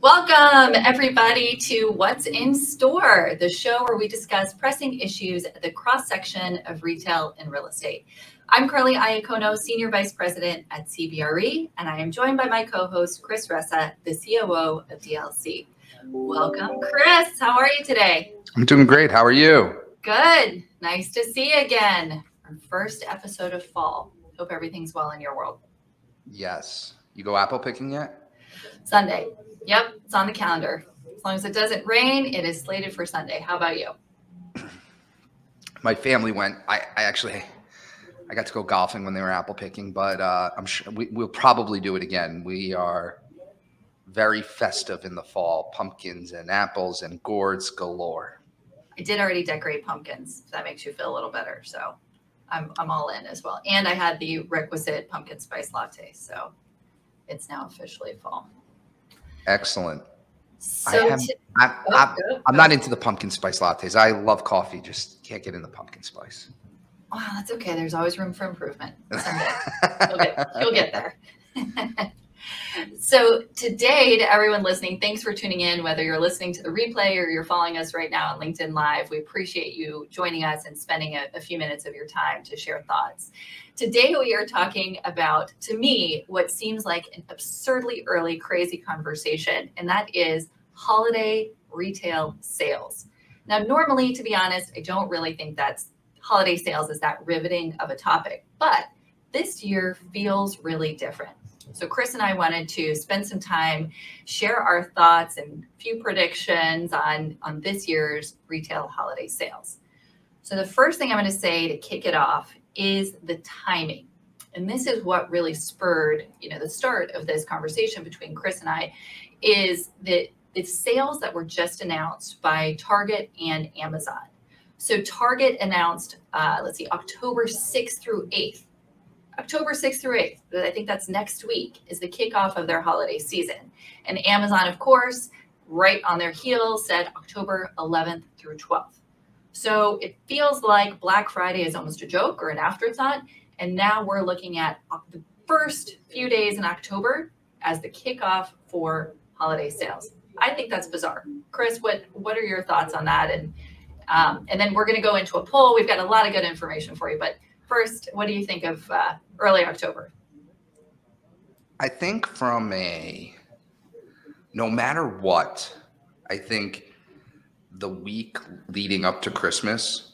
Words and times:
Welcome, 0.00 0.74
everybody, 0.84 1.56
to 1.56 1.90
What's 1.90 2.26
in 2.26 2.54
Store, 2.54 3.32
the 3.40 3.48
show 3.48 3.82
where 3.84 3.96
we 3.96 4.06
discuss 4.06 4.54
pressing 4.54 5.00
issues 5.00 5.46
at 5.46 5.60
the 5.62 5.72
cross 5.72 6.06
section 6.06 6.60
of 6.66 6.84
retail 6.84 7.34
and 7.38 7.50
real 7.50 7.66
estate. 7.66 8.06
I'm 8.50 8.68
Carly 8.68 8.94
Iacono, 8.94 9.56
Senior 9.56 9.90
Vice 9.90 10.12
President 10.12 10.64
at 10.70 10.86
CBRE, 10.86 11.70
and 11.78 11.88
I 11.88 11.98
am 11.98 12.12
joined 12.12 12.36
by 12.36 12.44
my 12.44 12.64
co 12.64 12.86
host, 12.86 13.20
Chris 13.20 13.48
Ressa, 13.48 13.94
the 14.04 14.14
COO 14.14 14.84
of 14.92 15.00
DLC. 15.00 15.66
Welcome, 16.04 16.78
Chris. 16.80 17.40
How 17.40 17.58
are 17.58 17.68
you 17.76 17.84
today? 17.84 18.34
I'm 18.54 18.64
doing 18.64 18.86
great. 18.86 19.10
How 19.10 19.24
are 19.24 19.32
you? 19.32 19.80
Good. 20.02 20.62
Nice 20.80 21.10
to 21.14 21.24
see 21.24 21.52
you 21.52 21.64
again. 21.64 22.22
Our 22.46 22.56
first 22.68 23.04
episode 23.08 23.54
of 23.54 23.64
fall. 23.64 24.12
Hope 24.38 24.52
everything's 24.52 24.94
well 24.94 25.12
in 25.12 25.20
your 25.20 25.34
world. 25.34 25.60
Yes. 26.30 26.94
You 27.14 27.24
go 27.24 27.36
apple 27.36 27.58
picking 27.58 27.90
yet? 27.90 28.30
Sunday. 28.84 29.28
Yep, 29.66 29.94
it's 30.04 30.14
on 30.14 30.26
the 30.26 30.32
calendar. 30.32 30.84
As 31.16 31.24
long 31.24 31.34
as 31.36 31.44
it 31.46 31.54
doesn't 31.54 31.86
rain, 31.86 32.26
it 32.26 32.44
is 32.44 32.60
slated 32.60 32.92
for 32.92 33.06
Sunday. 33.06 33.40
How 33.40 33.56
about 33.56 33.78
you? 33.78 33.92
My 35.82 35.94
family 35.94 36.32
went. 36.32 36.56
I, 36.68 36.82
I 36.96 37.04
actually, 37.04 37.42
I 38.30 38.34
got 38.34 38.46
to 38.46 38.52
go 38.52 38.62
golfing 38.62 39.04
when 39.04 39.14
they 39.14 39.22
were 39.22 39.30
apple 39.30 39.54
picking, 39.54 39.92
but 39.92 40.20
uh, 40.20 40.50
I'm 40.58 40.66
sure 40.66 40.92
we, 40.92 41.08
we'll 41.12 41.28
probably 41.28 41.80
do 41.80 41.96
it 41.96 42.02
again. 42.02 42.42
We 42.44 42.74
are 42.74 43.22
very 44.08 44.42
festive 44.42 45.06
in 45.06 45.14
the 45.14 45.22
fall, 45.22 45.70
pumpkins 45.74 46.32
and 46.32 46.50
apples 46.50 47.02
and 47.02 47.22
gourds 47.22 47.70
galore. 47.70 48.42
I 48.98 49.02
did 49.02 49.18
already 49.18 49.44
decorate 49.44 49.84
pumpkins. 49.84 50.42
That 50.52 50.64
makes 50.64 50.84
you 50.84 50.92
feel 50.92 51.12
a 51.12 51.14
little 51.14 51.30
better. 51.30 51.62
So 51.64 51.94
I'm, 52.54 52.72
I'm 52.78 52.90
all 52.90 53.08
in 53.08 53.26
as 53.26 53.42
well. 53.42 53.60
And 53.66 53.88
I 53.88 53.94
had 53.94 54.18
the 54.20 54.40
requisite 54.40 55.08
pumpkin 55.08 55.40
spice 55.40 55.72
latte. 55.72 56.12
So 56.14 56.52
it's 57.28 57.48
now 57.48 57.66
officially 57.66 58.14
fall. 58.22 58.48
Excellent. 59.46 60.02
So 60.58 60.90
I 60.92 60.96
am, 61.12 61.18
to- 61.18 61.36
oh, 62.48 62.52
not 62.52 62.72
into 62.72 62.88
the 62.88 62.96
pumpkin 62.96 63.30
spice 63.30 63.60
lattes. 63.60 63.96
I 63.96 64.12
love 64.12 64.44
coffee, 64.44 64.80
just 64.80 65.22
can't 65.22 65.42
get 65.42 65.54
into 65.54 65.66
the 65.66 65.72
pumpkin 65.72 66.02
spice. 66.02 66.50
Wow, 67.12 67.28
that's 67.34 67.50
okay. 67.52 67.74
There's 67.74 67.94
always 67.94 68.18
room 68.18 68.32
for 68.32 68.48
improvement. 68.48 68.94
Someday 69.12 69.46
you'll 70.08 70.18
get, 70.18 70.48
you'll 70.60 70.72
get 70.72 70.92
there. 70.92 72.12
so 72.98 73.42
today, 73.54 74.18
to 74.18 74.32
everyone 74.32 74.62
listening, 74.62 75.00
thanks 75.00 75.22
for 75.22 75.32
tuning 75.32 75.60
in. 75.60 75.82
Whether 75.82 76.02
you're 76.02 76.20
listening 76.20 76.52
to 76.54 76.62
the 76.62 76.68
replay 76.68 77.16
or 77.16 77.28
you're 77.28 77.44
following 77.44 77.78
us 77.78 77.94
right 77.94 78.10
now 78.10 78.32
on 78.32 78.40
LinkedIn 78.40 78.72
Live, 78.72 79.10
we 79.10 79.18
appreciate 79.18 79.74
you 79.74 80.06
joining 80.10 80.44
us 80.44 80.66
and 80.66 80.76
spending 80.76 81.14
a, 81.16 81.26
a 81.34 81.40
few 81.40 81.58
minutes 81.58 81.86
of 81.86 81.94
your 81.94 82.06
time 82.06 82.42
to 82.44 82.56
share 82.56 82.82
thoughts. 82.82 83.30
Today, 83.76 84.14
we 84.18 84.34
are 84.34 84.46
talking 84.46 84.98
about, 85.04 85.52
to 85.60 85.76
me, 85.76 86.24
what 86.28 86.50
seems 86.50 86.84
like 86.84 87.08
an 87.14 87.24
absurdly 87.28 88.04
early, 88.06 88.36
crazy 88.36 88.78
conversation, 88.78 89.70
and 89.76 89.88
that 89.88 90.14
is 90.14 90.48
holiday 90.72 91.50
retail 91.72 92.36
sales. 92.40 93.06
Now, 93.46 93.58
normally, 93.58 94.12
to 94.14 94.22
be 94.22 94.34
honest, 94.34 94.72
I 94.76 94.80
don't 94.80 95.08
really 95.08 95.34
think 95.34 95.56
that's 95.56 95.88
holiday 96.20 96.56
sales 96.56 96.88
is 96.88 97.00
that 97.00 97.24
riveting 97.26 97.76
of 97.80 97.90
a 97.90 97.96
topic, 97.96 98.46
but 98.58 98.86
this 99.32 99.62
year 99.62 99.98
feels 100.12 100.60
really 100.60 100.94
different. 100.94 101.34
So, 101.72 101.86
Chris 101.86 102.14
and 102.14 102.22
I 102.22 102.34
wanted 102.34 102.68
to 102.70 102.94
spend 102.94 103.26
some 103.26 103.40
time, 103.40 103.90
share 104.24 104.56
our 104.56 104.84
thoughts 104.96 105.36
and 105.36 105.64
few 105.78 105.96
predictions 105.96 106.92
on, 106.92 107.36
on 107.42 107.60
this 107.60 107.88
year's 107.88 108.36
retail 108.48 108.88
holiday 108.88 109.26
sales. 109.26 109.78
So, 110.42 110.56
the 110.56 110.66
first 110.66 110.98
thing 110.98 111.10
I'm 111.10 111.18
going 111.18 111.24
to 111.24 111.36
say 111.36 111.68
to 111.68 111.76
kick 111.78 112.06
it 112.06 112.14
off 112.14 112.54
is 112.74 113.16
the 113.24 113.36
timing. 113.38 114.08
And 114.54 114.68
this 114.68 114.86
is 114.86 115.02
what 115.02 115.30
really 115.30 115.54
spurred, 115.54 116.26
you 116.40 116.48
know, 116.48 116.58
the 116.58 116.68
start 116.68 117.10
of 117.12 117.26
this 117.26 117.44
conversation 117.44 118.04
between 118.04 118.34
Chris 118.34 118.60
and 118.60 118.68
I 118.68 118.92
is 119.42 119.90
that 120.02 120.28
the 120.54 120.62
sales 120.62 121.20
that 121.20 121.34
were 121.34 121.44
just 121.44 121.82
announced 121.82 122.40
by 122.40 122.76
Target 122.78 123.30
and 123.40 123.68
Amazon. 123.76 124.22
So 124.78 125.00
Target 125.00 125.56
announced, 125.60 126.18
uh, 126.32 126.60
let's 126.62 126.78
see, 126.78 126.86
October 126.92 127.46
6th 127.46 128.00
through 128.00 128.28
8th. 128.28 128.64
October 129.38 129.72
6th 129.72 130.00
through 130.00 130.18
8th, 130.18 130.38
I 130.54 130.70
think 130.70 130.86
that's 130.86 131.08
next 131.08 131.44
week, 131.46 131.80
is 131.88 132.00
the 132.00 132.08
kickoff 132.08 132.56
of 132.56 132.66
their 132.66 132.80
holiday 132.80 133.18
season. 133.18 133.70
And 134.06 134.24
Amazon, 134.26 134.68
of 134.68 134.78
course, 134.78 135.30
right 135.66 136.02
on 136.04 136.18
their 136.18 136.30
heels, 136.30 136.86
said 136.86 137.08
October 137.16 137.72
11th 137.78 138.22
through 138.38 138.56
12th. 138.56 139.00
So 139.52 139.98
it 140.02 140.16
feels 140.26 140.62
like 140.62 141.00
Black 141.00 141.30
Friday 141.30 141.64
is 141.64 141.74
almost 141.74 142.02
a 142.02 142.06
joke 142.06 142.42
or 142.42 142.50
an 142.50 142.58
afterthought. 142.58 143.22
And 143.58 143.74
now 143.74 144.04
we're 144.04 144.22
looking 144.22 144.58
at 144.58 144.80
the 145.10 145.22
first 145.46 145.98
few 146.08 146.28
days 146.28 146.58
in 146.58 146.64
October 146.64 147.32
as 147.62 147.80
the 147.80 147.88
kickoff 147.88 148.48
for 148.66 149.14
holiday 149.34 149.70
sales. 149.70 150.10
I 150.38 150.54
think 150.54 150.70
that's 150.70 150.88
bizarre. 150.88 151.24
Chris, 151.52 151.78
what 151.78 152.04
what 152.12 152.36
are 152.36 152.42
your 152.42 152.64
thoughts 152.64 152.94
on 152.94 153.04
that? 153.04 153.30
And 153.30 153.54
um, 154.08 154.46
and 154.48 154.60
then 154.60 154.74
we're 154.74 154.84
going 154.84 154.96
to 154.96 155.02
go 155.02 155.16
into 155.16 155.38
a 155.38 155.46
poll. 155.46 155.74
We've 155.74 155.86
got 155.86 155.98
a 155.98 156.04
lot 156.04 156.26
of 156.26 156.32
good 156.32 156.44
information 156.44 156.94
for 156.94 157.10
you. 157.10 157.18
But 157.18 157.36
first, 157.68 158.08
what 158.12 158.26
do 158.26 158.32
you 158.32 158.44
think 158.44 158.64
of 158.64 158.90
uh, 158.90 159.14
early 159.38 159.64
October? 159.64 160.12
I 161.80 161.88
think 161.88 162.26
from 162.26 162.72
a 162.72 163.34
no 164.54 164.70
matter 164.70 165.06
what, 165.08 165.76
I 166.30 166.36
think 166.36 166.94
the 167.72 167.88
week 167.88 168.38
leading 168.68 169.04
up 169.04 169.20
to 169.22 169.30
Christmas, 169.30 170.12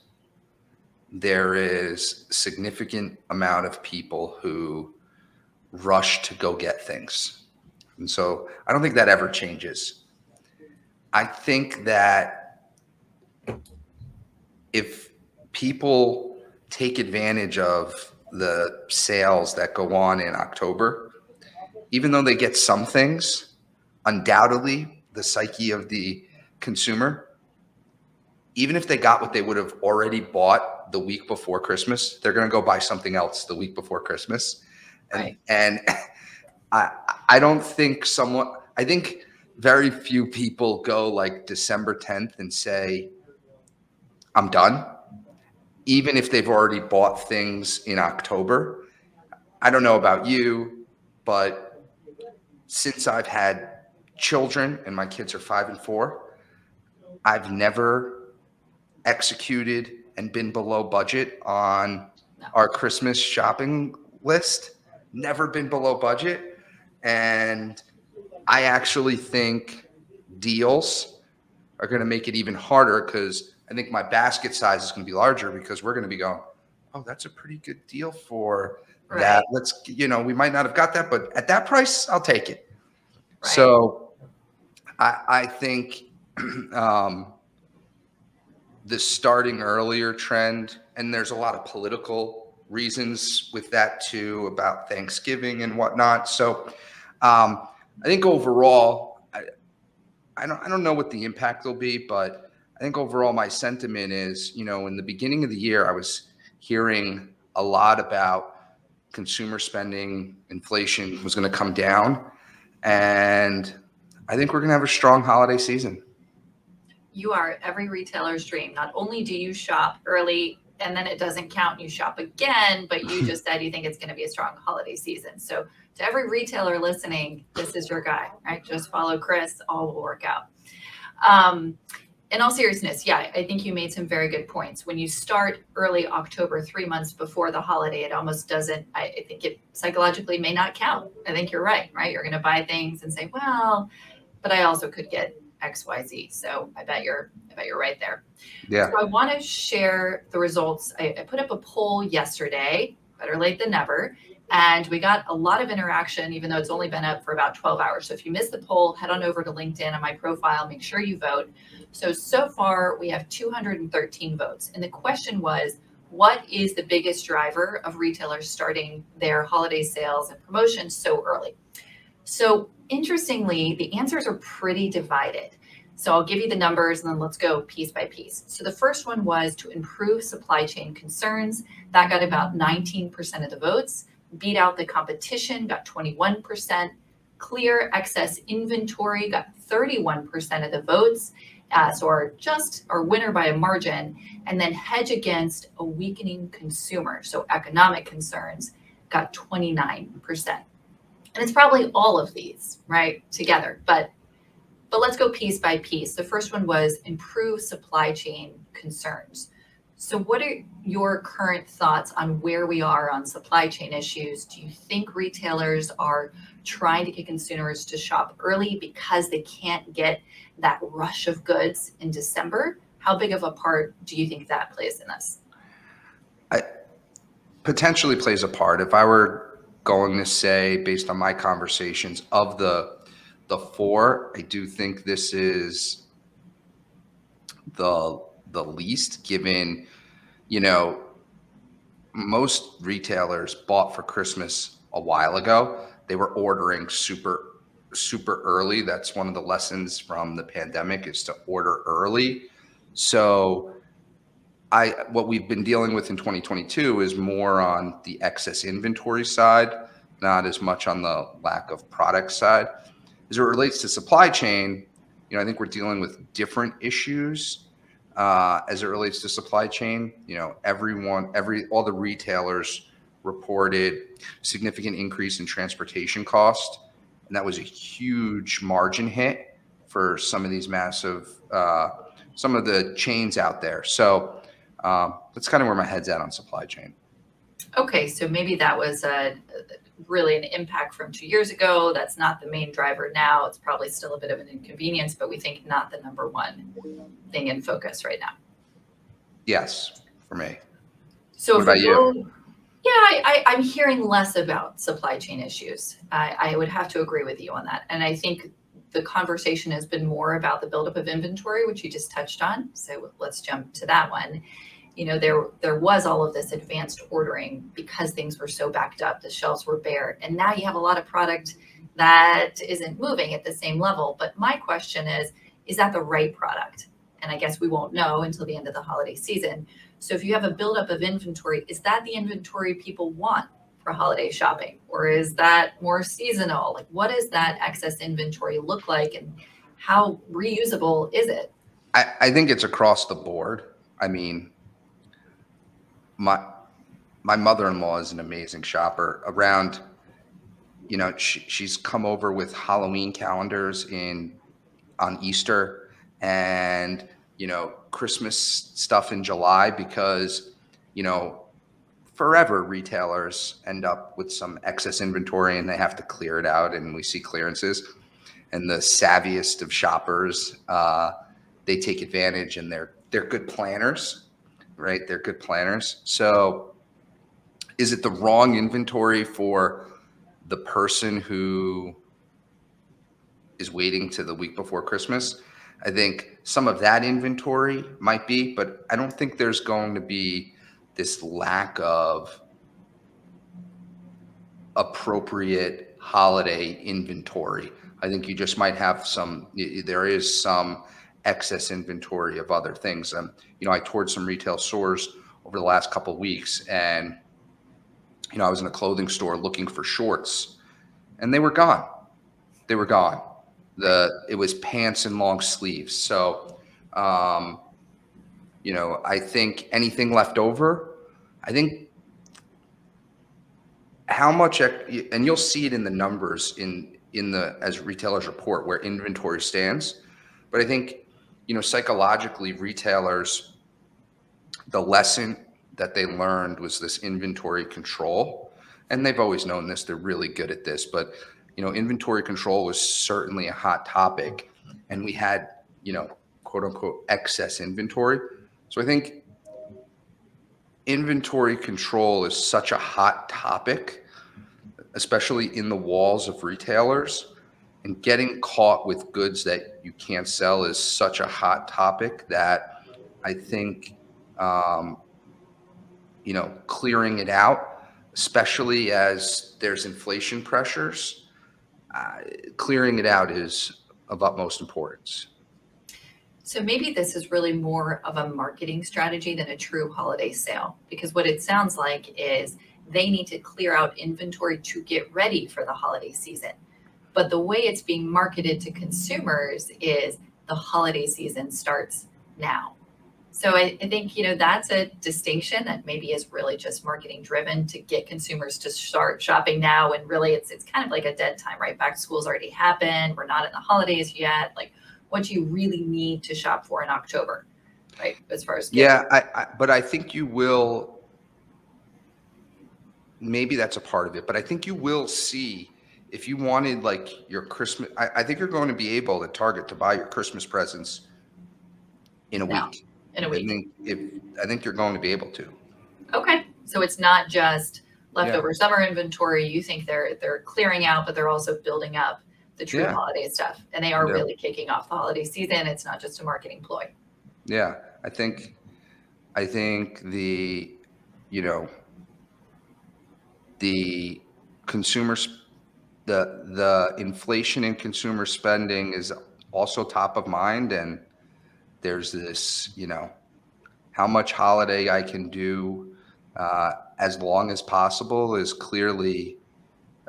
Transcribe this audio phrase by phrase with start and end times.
[1.13, 4.95] there is significant amount of people who
[5.73, 7.43] rush to go get things.
[7.99, 10.05] And so I don't think that ever changes.
[11.13, 12.71] I think that
[14.73, 15.11] if
[15.53, 16.30] people
[16.71, 21.11] take advantage of the sales that go on in October,
[21.91, 23.57] even though they get some things,
[24.07, 26.25] undoubtedly the psyche of the
[26.61, 27.27] consumer,
[28.55, 32.33] even if they got what they would have already bought the week before Christmas, they're
[32.33, 34.65] going to go buy something else the week before Christmas.
[35.13, 35.39] And, Right.
[35.49, 35.81] and
[36.73, 36.91] I,
[37.29, 39.27] I don't think someone, I think
[39.59, 43.11] very few people go like December 10th and say,
[44.35, 44.87] I'm done.
[45.87, 48.85] Even if they've already bought things in October.
[49.63, 50.87] I don't know about you,
[51.25, 51.85] but
[52.67, 53.69] since I've had
[54.17, 56.37] children and my kids are five and four,
[57.25, 58.35] I've never
[59.05, 62.11] executed and been below budget on
[62.55, 64.73] our Christmas shopping list.
[65.13, 66.59] Never been below budget.
[67.03, 67.83] And
[68.47, 69.87] I actually think
[70.39, 71.21] deals
[71.79, 75.05] are going to make it even harder because I think my basket size is going
[75.05, 76.41] to be larger because we're going to be going,
[76.95, 78.81] oh, that's a pretty good deal for
[79.11, 79.21] Right.
[79.21, 79.45] that.
[79.51, 82.49] Let's, you know, we might not have got that, but at that price, I'll take
[82.49, 82.71] it.
[83.43, 83.51] Right.
[83.51, 84.13] So
[85.01, 86.05] I, I think
[86.73, 87.33] um,
[88.87, 94.89] the starting earlier trend, and there's a lot of political reasons with that too about
[94.89, 96.29] Thanksgiving and whatnot.
[96.29, 96.73] So
[97.21, 97.67] um,
[98.05, 99.43] I think overall, I,
[100.37, 102.50] I don't I don't know what the impact will be, but
[102.81, 105.93] I think overall my sentiment is, you know, in the beginning of the year, I
[105.93, 106.29] was
[106.61, 108.57] hearing a lot about
[109.13, 112.25] consumer spending, inflation was going to come down,
[112.83, 113.75] and
[114.29, 116.03] I think we're going to have a strong holiday season.
[117.13, 118.73] you are every retailer's dream.
[118.75, 123.05] Not only do you shop early and then it doesn't count you shop again, but
[123.05, 125.39] you just said you think it's going to be a strong holiday season.
[125.39, 125.67] So
[125.97, 128.65] to every retailer listening, this is your guy, right?
[128.65, 130.45] Just follow Chris, all will work out.
[131.29, 131.77] Um,
[132.31, 134.87] in all seriousness, yeah, I think you made some very good points.
[134.87, 139.25] When you start early October, three months before the holiday, it almost doesn't, I, I
[139.27, 141.11] think it psychologically may not count.
[141.27, 142.13] I think you're right, right?
[142.13, 143.91] You're going to buy things and say, well,
[144.43, 146.33] but I also could get XYZ.
[146.33, 148.25] So I bet you're I bet you're right there.
[148.69, 148.91] Yeah.
[148.91, 150.95] So I want to share the results.
[150.99, 154.17] I, I, put up a poll yesterday, better late than never.
[154.51, 157.55] And we got a lot of interaction, even though it's only been up for about
[157.55, 158.09] 12 hours.
[158.09, 160.83] So if you missed the poll, head on over to LinkedIn on my profile, make
[160.83, 161.53] sure you vote.
[161.93, 164.73] So, so far we have 213 votes.
[164.75, 165.77] And the question was,
[166.11, 171.55] what is the biggest driver of retailers starting their holiday sales and promotions so early?
[172.25, 175.57] So interestingly, the answers are pretty divided.
[175.95, 178.43] So I'll give you the numbers and then let's go piece by piece.
[178.47, 181.63] So the first one was to improve supply chain concerns.
[181.93, 184.07] That got about 19% of the votes,
[184.39, 186.91] beat out the competition, got 21%.
[187.39, 191.33] Clear excess inventory got 31% of the votes.
[191.73, 194.17] Uh, so our just our winner by a margin,
[194.47, 197.23] and then hedge against a weakening consumer.
[197.23, 198.73] So economic concerns
[199.09, 200.49] got 29%.
[200.49, 203.81] And it's probably all of these, right, together.
[203.87, 204.11] But
[204.91, 206.15] but let's go piece by piece.
[206.15, 209.51] The first one was improve supply chain concerns.
[210.03, 214.47] So what are your current thoughts on where we are on supply chain issues?
[214.47, 216.33] Do you think retailers are
[216.65, 220.23] trying to get consumers to shop early because they can't get
[220.59, 222.79] that rush of goods in December?
[222.97, 225.41] How big of a part do you think that plays in this?
[226.51, 226.63] I
[227.63, 228.81] potentially plays a part.
[228.81, 233.01] If I were going to say, based on my conversations, of the
[233.49, 236.07] the four, I do think this is
[237.77, 239.87] the the least, given
[240.49, 241.03] you know
[242.13, 245.87] most retailers bought for Christmas a while ago.
[246.09, 247.47] They were ordering super
[247.93, 248.83] super early.
[248.83, 252.43] That's one of the lessons from the pandemic is to order early.
[252.95, 253.75] So
[254.73, 259.73] I what we've been dealing with in 2022 is more on the excess inventory side,
[260.21, 262.69] not as much on the lack of product side.
[263.31, 264.87] As it relates to supply chain,
[265.29, 267.70] you know, I think we're dealing with different issues
[268.17, 270.13] uh, as it relates to supply chain.
[270.27, 272.91] You know, everyone, every all the retailers
[273.23, 276.81] reported significant increase in transportation cost,
[277.27, 281.91] and that was a huge margin hit for some of these massive, uh,
[282.35, 283.83] some of the chains out there.
[283.83, 284.41] So
[284.85, 286.95] um, that's kind of where my head's at on supply chain.
[287.77, 289.37] Okay, so maybe that was a,
[290.07, 291.93] really an impact from two years ago.
[291.93, 293.47] That's not the main driver now.
[293.47, 296.75] It's probably still a bit of an inconvenience, but we think not the number one
[297.33, 298.33] thing in focus right now.
[299.47, 300.59] Yes, for me.
[301.33, 302.31] So what about you?
[302.83, 305.99] Yeah, I, I, am hearing less about supply chain issues.
[306.13, 307.83] I, I would have to agree with you on that.
[307.91, 308.53] And I think
[308.93, 312.71] the conversation has been more about the buildup of inventory, which you just touched on.
[312.73, 314.43] So let's jump to that one
[314.97, 319.03] you know there there was all of this advanced ordering because things were so backed
[319.03, 321.57] up the shelves were bare and now you have a lot of product
[322.01, 324.17] that isn't moving at the same level.
[324.19, 325.33] But my question is
[325.67, 326.89] is that the right product?
[327.23, 329.67] And i guess we won't know until the end of the holiday season.
[329.99, 333.47] So if you have a buildup of inventory is that the inventory people want
[333.83, 334.79] for holiday shopping?
[334.89, 336.73] Or is that more seasonal?
[336.73, 339.35] Like what does that excess inventory look like and
[339.77, 341.53] how reusable is it?
[341.93, 343.65] I, I think it's across the board.
[344.01, 344.51] I mean
[346.21, 346.39] my
[347.23, 349.23] my mother-in-law is an amazing shopper.
[349.27, 349.81] Around
[350.89, 354.35] you know she, she's come over with halloween calendars in
[354.99, 360.51] on easter and you know christmas stuff in july because
[360.95, 361.41] you know
[362.21, 366.75] forever retailers end up with some excess inventory and they have to clear it out
[366.75, 367.95] and we see clearances.
[368.53, 371.13] And the savviest of shoppers uh,
[371.65, 374.27] they take advantage and they're they're good planners
[374.81, 375.07] right?
[375.07, 376.01] They're good planners.
[376.05, 376.75] So
[377.79, 379.87] is it the wrong inventory for
[380.49, 381.95] the person who
[383.59, 385.43] is waiting to the week before Christmas?
[385.85, 390.01] I think some of that inventory might be, but I don't think there's going to
[390.01, 390.55] be
[390.95, 392.41] this lack of
[394.77, 397.73] appropriate holiday inventory.
[398.03, 399.49] I think you just might have some,
[399.85, 400.85] there is some
[401.25, 403.13] excess inventory of other things.
[403.13, 407.19] And you know, I toured some retail stores over the last couple weeks, and
[408.33, 410.59] you know, I was in a clothing store looking for shorts,
[411.19, 411.85] and they were gone.
[412.69, 413.21] They were gone.
[413.77, 415.95] The it was pants and long sleeves.
[415.97, 416.59] So,
[416.95, 417.61] um,
[418.63, 420.97] You know, I think anything left over,
[421.45, 421.89] I think
[424.07, 428.67] how much, and you'll see it in the numbers in in the as retailers report
[428.67, 430.03] where inventory stands.
[430.51, 431.07] But I think,
[431.51, 433.55] you know, psychologically, retailers,
[434.69, 435.37] the lesson
[435.75, 438.53] that they learned was this inventory control,
[438.91, 439.83] and they've always known this.
[439.83, 441.13] They're really good at this, but
[441.57, 444.49] you know, inventory control was certainly a hot topic,
[444.91, 445.49] and we had,
[445.83, 448.21] you know, quote unquote excess inventory.
[448.69, 449.25] So I think
[450.87, 454.07] inventory control is such a hot topic,
[454.95, 457.35] especially in the walls of retailers.
[457.85, 462.83] And getting caught with goods that you can't sell is such a hot topic that
[463.25, 463.95] I think,
[464.39, 464.99] um,
[466.25, 471.29] you know, clearing it out, especially as there's inflation pressures,
[471.95, 472.19] uh,
[472.57, 475.29] clearing it out is of utmost importance.
[476.43, 480.77] So maybe this is really more of a marketing strategy than a true holiday sale
[480.89, 482.57] because what it sounds like is
[482.89, 486.51] they need to clear out inventory to get ready for the holiday season.
[487.13, 492.07] But the way it's being marketed to consumers is the holiday season starts
[492.39, 492.75] now.
[493.33, 497.23] So I, I, think you know that's a distinction that maybe is really just marketing
[497.23, 499.93] driven to get consumers to start shopping now.
[499.93, 501.79] And really, it's it's kind of like a dead time, right?
[501.79, 503.17] Back to school's already happened.
[503.17, 504.53] We're not in the holidays yet.
[504.57, 504.73] Like,
[505.09, 507.47] what do you really need to shop for in October,
[507.99, 508.17] right?
[508.29, 510.99] As far as yeah, I, I, but I think you will.
[513.21, 515.71] Maybe that's a part of it, but I think you will see
[516.11, 517.91] if you wanted like your Christmas.
[517.97, 521.03] I, I think you're going to be able at Target to buy your Christmas presents
[522.33, 523.45] in a week in a week.
[523.45, 523.99] I think if
[524.43, 525.49] I think you're going to be able to.
[526.15, 529.47] Okay, so it's not just leftover summer inventory.
[529.47, 532.23] You think they're they're clearing out, but they're also building up
[532.57, 532.93] the true yeah.
[532.93, 534.13] holiday stuff, and they are yeah.
[534.13, 535.67] really kicking off the holiday season.
[535.67, 536.93] It's not just a marketing ploy.
[537.47, 538.55] Yeah, I think,
[539.35, 540.77] I think the,
[541.31, 541.69] you know,
[543.59, 544.21] the
[544.67, 545.40] consumers,
[546.11, 549.13] the the inflation in consumer spending is
[549.53, 550.99] also top of mind, and
[551.83, 553.09] there's this, you know,
[553.93, 555.95] how much holiday I can do
[556.35, 559.37] uh, as long as possible is clearly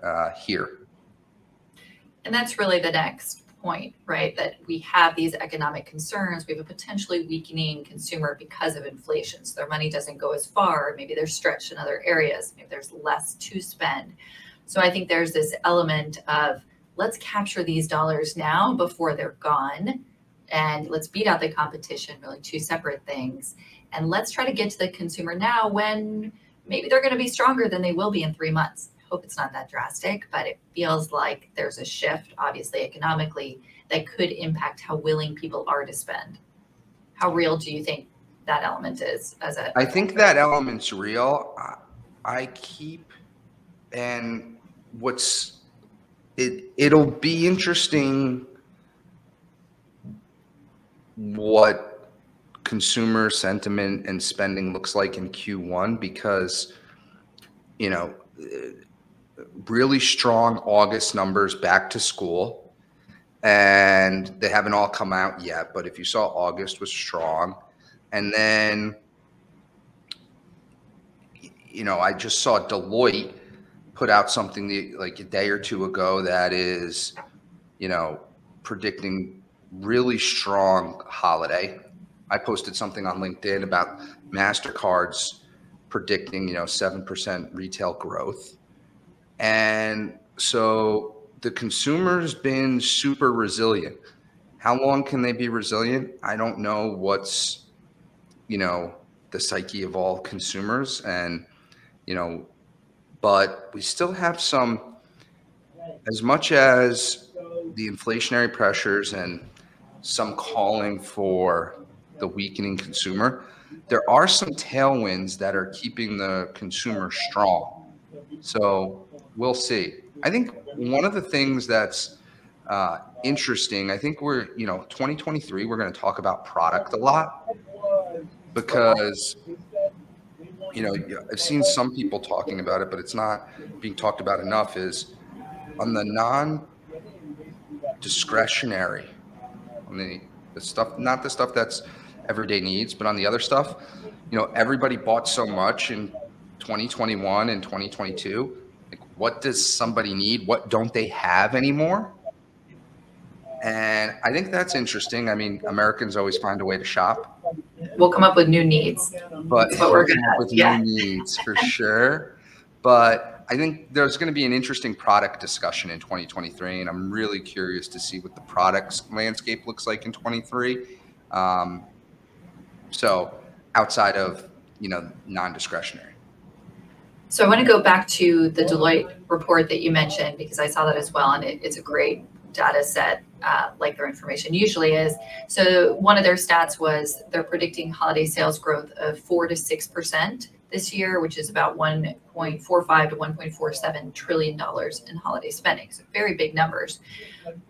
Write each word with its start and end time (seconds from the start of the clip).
uh, 0.01 0.31
here. 0.31 0.79
And 2.25 2.33
that's 2.33 2.57
really 2.57 2.79
the 2.79 2.91
next 2.91 3.43
point, 3.61 3.93
right? 4.07 4.35
That 4.37 4.55
we 4.67 4.79
have 4.79 5.15
these 5.15 5.35
economic 5.35 5.85
concerns. 5.85 6.47
We 6.47 6.55
have 6.55 6.65
a 6.65 6.67
potentially 6.67 7.27
weakening 7.27 7.83
consumer 7.83 8.35
because 8.39 8.75
of 8.75 8.85
inflation. 8.85 9.45
So 9.45 9.53
their 9.55 9.67
money 9.67 9.89
doesn't 9.89 10.17
go 10.17 10.31
as 10.31 10.47
far. 10.47 10.95
Maybe 10.97 11.13
they're 11.13 11.27
stretched 11.27 11.71
in 11.71 11.77
other 11.77 12.01
areas. 12.03 12.53
Maybe 12.57 12.69
there's 12.71 12.91
less 12.91 13.35
to 13.35 13.61
spend. 13.61 14.13
So 14.65 14.81
I 14.81 14.89
think 14.89 15.09
there's 15.09 15.31
this 15.31 15.53
element 15.63 16.19
of 16.27 16.61
let's 16.95 17.17
capture 17.17 17.63
these 17.63 17.87
dollars 17.87 18.37
now 18.37 18.73
before 18.73 19.15
they're 19.15 19.35
gone 19.39 20.05
and 20.49 20.89
let's 20.89 21.07
beat 21.07 21.27
out 21.27 21.39
the 21.39 21.51
competition, 21.51 22.17
really 22.21 22.39
two 22.41 22.59
separate 22.59 23.05
things. 23.05 23.55
And 23.93 24.09
let's 24.09 24.31
try 24.31 24.45
to 24.45 24.53
get 24.53 24.69
to 24.71 24.77
the 24.77 24.89
consumer 24.89 25.35
now 25.35 25.69
when 25.69 26.31
maybe 26.67 26.89
they're 26.89 27.01
going 27.01 27.13
to 27.13 27.17
be 27.17 27.27
stronger 27.27 27.67
than 27.67 27.81
they 27.81 27.93
will 27.93 28.11
be 28.11 28.23
in 28.23 28.33
three 28.33 28.51
months. 28.51 28.91
Hope 29.09 29.23
it's 29.25 29.37
not 29.37 29.51
that 29.53 29.69
drastic, 29.69 30.27
but 30.31 30.47
it 30.47 30.59
feels 30.73 31.11
like 31.11 31.49
there's 31.55 31.77
a 31.77 31.85
shift, 31.85 32.33
obviously, 32.37 32.81
economically, 32.81 33.59
that 33.89 34.07
could 34.07 34.31
impact 34.31 34.79
how 34.79 34.95
willing 34.95 35.35
people 35.35 35.65
are 35.67 35.85
to 35.85 35.93
spend. 35.93 36.39
How 37.13 37.33
real 37.33 37.57
do 37.57 37.73
you 37.73 37.83
think 37.83 38.07
that 38.45 38.63
element 38.63 39.01
is 39.01 39.35
as 39.41 39.57
a 39.57 39.77
I 39.77 39.85
think 39.85 40.15
that 40.15 40.37
element's 40.37 40.91
real. 40.93 41.55
I 42.23 42.47
keep 42.47 43.11
and 43.91 44.50
what's 44.99 45.59
it 46.37 46.65
it'll 46.77 47.09
be 47.09 47.47
interesting 47.47 48.45
what 51.15 52.09
consumer 52.63 53.29
sentiment 53.29 54.05
and 54.07 54.21
spending 54.21 54.73
looks 54.73 54.95
like 54.95 55.17
in 55.17 55.29
Q1 55.29 55.99
because, 55.99 56.73
you 57.79 57.89
know, 57.89 58.13
really 59.67 59.99
strong 59.99 60.57
August 60.59 61.13
numbers 61.13 61.53
back 61.53 61.89
to 61.89 61.99
school. 61.99 62.73
And 63.43 64.27
they 64.39 64.49
haven't 64.49 64.73
all 64.73 64.87
come 64.87 65.13
out 65.13 65.41
yet, 65.41 65.73
but 65.73 65.85
if 65.85 65.97
you 65.97 66.05
saw 66.05 66.27
August 66.27 66.79
was 66.79 66.91
strong. 66.91 67.55
And 68.13 68.31
then, 68.33 68.95
you 71.67 71.83
know, 71.83 71.99
I 71.99 72.13
just 72.13 72.39
saw 72.39 72.65
Deloitte 72.65 73.33
put 74.01 74.09
out 74.09 74.31
something 74.31 74.95
like 74.97 75.19
a 75.19 75.23
day 75.23 75.47
or 75.47 75.59
two 75.59 75.85
ago 75.85 76.23
that 76.23 76.53
is, 76.53 77.13
you 77.77 77.87
know, 77.87 78.19
predicting 78.63 79.43
really 79.73 80.17
strong 80.17 80.99
holiday. 81.05 81.77
I 82.31 82.39
posted 82.39 82.75
something 82.75 83.05
on 83.05 83.19
LinkedIn 83.19 83.61
about 83.61 83.99
MasterCard's 84.31 85.41
predicting, 85.89 86.47
you 86.47 86.55
know, 86.55 86.63
7% 86.63 87.49
retail 87.53 87.93
growth. 87.93 88.57
And 89.37 90.17
so 90.35 91.17
the 91.41 91.51
consumer's 91.51 92.33
been 92.33 92.81
super 92.81 93.31
resilient. 93.31 93.97
How 94.57 94.81
long 94.81 95.03
can 95.03 95.21
they 95.21 95.31
be 95.31 95.47
resilient? 95.47 96.09
I 96.23 96.35
don't 96.35 96.57
know 96.57 96.87
what's, 96.87 97.65
you 98.47 98.57
know, 98.57 98.95
the 99.29 99.39
psyche 99.39 99.83
of 99.83 99.95
all 99.95 100.17
consumers. 100.21 101.01
And, 101.01 101.45
you 102.07 102.15
know, 102.15 102.47
but 103.21 103.69
we 103.73 103.81
still 103.81 104.11
have 104.11 104.41
some, 104.41 104.95
as 106.11 106.21
much 106.21 106.51
as 106.51 107.29
the 107.75 107.87
inflationary 107.87 108.51
pressures 108.51 109.13
and 109.13 109.47
some 110.01 110.35
calling 110.35 110.99
for 110.99 111.77
the 112.19 112.27
weakening 112.27 112.77
consumer, 112.77 113.45
there 113.87 114.07
are 114.09 114.27
some 114.27 114.49
tailwinds 114.49 115.37
that 115.37 115.55
are 115.55 115.67
keeping 115.67 116.17
the 116.17 116.49
consumer 116.53 117.11
strong. 117.11 117.93
So 118.41 119.05
we'll 119.37 119.53
see. 119.53 119.95
I 120.23 120.29
think 120.29 120.51
one 120.75 121.05
of 121.05 121.13
the 121.13 121.21
things 121.21 121.67
that's 121.67 122.17
uh, 122.67 122.99
interesting, 123.23 123.91
I 123.91 123.97
think 123.97 124.21
we're, 124.21 124.49
you 124.57 124.65
know, 124.65 124.85
2023, 124.89 125.65
we're 125.65 125.77
going 125.77 125.91
to 125.91 125.99
talk 125.99 126.19
about 126.19 126.45
product 126.45 126.93
a 126.93 126.97
lot 126.97 127.49
because, 128.53 129.37
you 130.73 130.83
know, 130.83 130.95
I've 131.31 131.39
seen 131.39 131.63
some 131.63 131.95
people 131.95 132.19
talking 132.19 132.59
about 132.59 132.81
it, 132.81 132.89
but 132.89 132.99
it's 132.99 133.13
not 133.13 133.47
being 133.81 133.95
talked 133.95 134.21
about 134.21 134.39
enough 134.39 134.77
is 134.77 135.13
on 135.79 135.93
the 135.93 136.03
non 136.03 136.65
discretionary 137.99 139.09
on 139.87 139.97
the, 139.97 140.21
the 140.53 140.61
stuff, 140.61 140.97
not 140.97 141.23
the 141.23 141.29
stuff 141.29 141.53
that's 141.53 141.83
everyday 142.29 142.59
needs, 142.59 142.93
but 142.93 143.05
on 143.07 143.15
the 143.15 143.25
other 143.25 143.39
stuff, 143.39 143.75
you 144.31 144.37
know, 144.37 144.45
everybody 144.55 144.95
bought 144.95 145.27
so 145.27 145.45
much 145.45 145.91
in 145.91 146.07
2021 146.59 147.49
and 147.49 147.61
2022. 147.61 148.57
Like, 148.89 148.99
what 149.17 149.41
does 149.41 149.73
somebody 149.73 150.13
need? 150.13 150.47
What 150.47 150.69
don't 150.69 150.93
they 150.93 151.07
have 151.07 151.55
anymore? 151.55 152.11
And 153.63 154.15
I 154.23 154.31
think 154.31 154.51
that's 154.51 154.73
interesting. 154.73 155.29
I 155.29 155.35
mean, 155.35 155.61
Americans 155.67 156.17
always 156.17 156.37
find 156.37 156.61
a 156.61 156.65
way 156.65 156.77
to 156.77 156.83
shop. 156.83 157.40
We'll 157.97 158.11
come 158.11 158.23
up 158.23 158.35
with 158.35 158.47
new 158.47 158.63
needs. 158.63 159.13
but 159.43 159.69
we're 159.79 160.05
gonna- 160.05 160.21
up 160.33 160.39
with 160.39 160.53
yeah. 160.53 160.77
new 160.77 161.17
needs 161.17 161.37
for 161.37 161.55
sure. 161.55 162.35
But 162.81 163.45
I 163.49 163.57
think 163.57 163.93
there's 163.93 164.17
going 164.17 164.27
to 164.27 164.33
be 164.33 164.45
an 164.45 164.53
interesting 164.53 164.95
product 164.95 165.39
discussion 165.39 165.91
in 165.91 165.99
2023, 165.99 166.81
and 166.81 166.89
I'm 166.89 167.11
really 167.11 167.39
curious 167.39 167.87
to 167.89 167.99
see 167.99 168.19
what 168.19 168.33
the 168.33 168.41
products 168.41 169.03
landscape 169.11 169.67
looks 169.67 169.85
like 169.85 170.05
in 170.05 170.11
23. 170.11 170.85
Um, 171.31 171.83
so 172.91 173.33
outside 173.75 174.15
of 174.15 174.47
you 174.79 174.89
know 174.89 175.11
non-discretionary. 175.27 176.13
So 177.29 177.45
I 177.45 177.47
want 177.47 177.59
to 177.59 177.65
go 177.65 177.81
back 177.81 178.07
to 178.09 178.49
the 178.49 178.63
Deloitte 178.63 179.13
report 179.29 179.69
that 179.69 179.81
you 179.81 179.91
mentioned 179.91 180.37
because 180.37 180.59
I 180.59 180.67
saw 180.67 180.85
that 180.85 180.97
as 180.97 181.13
well, 181.13 181.31
and 181.31 181.43
it, 181.43 181.59
it's 181.63 181.77
a 181.77 181.81
great 181.81 182.25
data 182.53 182.83
set, 182.83 183.23
uh, 183.43 183.71
like 183.79 183.97
their 183.97 184.07
information 184.07 184.53
usually 184.53 184.93
is. 184.93 185.15
So 185.47 185.95
one 185.95 186.17
of 186.17 186.23
their 186.23 186.35
stats 186.35 186.79
was 186.79 187.23
they're 187.31 187.43
predicting 187.43 187.91
holiday 187.91 188.25
sales 188.25 188.59
growth 188.59 188.91
of 188.93 189.19
four 189.19 189.47
to 189.47 189.55
six 189.55 189.87
percent 189.87 190.49
this 190.71 190.93
year, 190.93 191.19
which 191.19 191.37
is 191.37 191.49
about 191.49 191.77
1.45 191.77 193.09
to 193.09 193.15
1.47 193.17 194.13
trillion 194.13 194.57
dollars 194.57 195.03
in 195.09 195.17
holiday 195.17 195.49
spending. 195.51 195.91
So 195.91 196.03
very 196.13 196.35
big 196.35 196.55
numbers. 196.55 197.01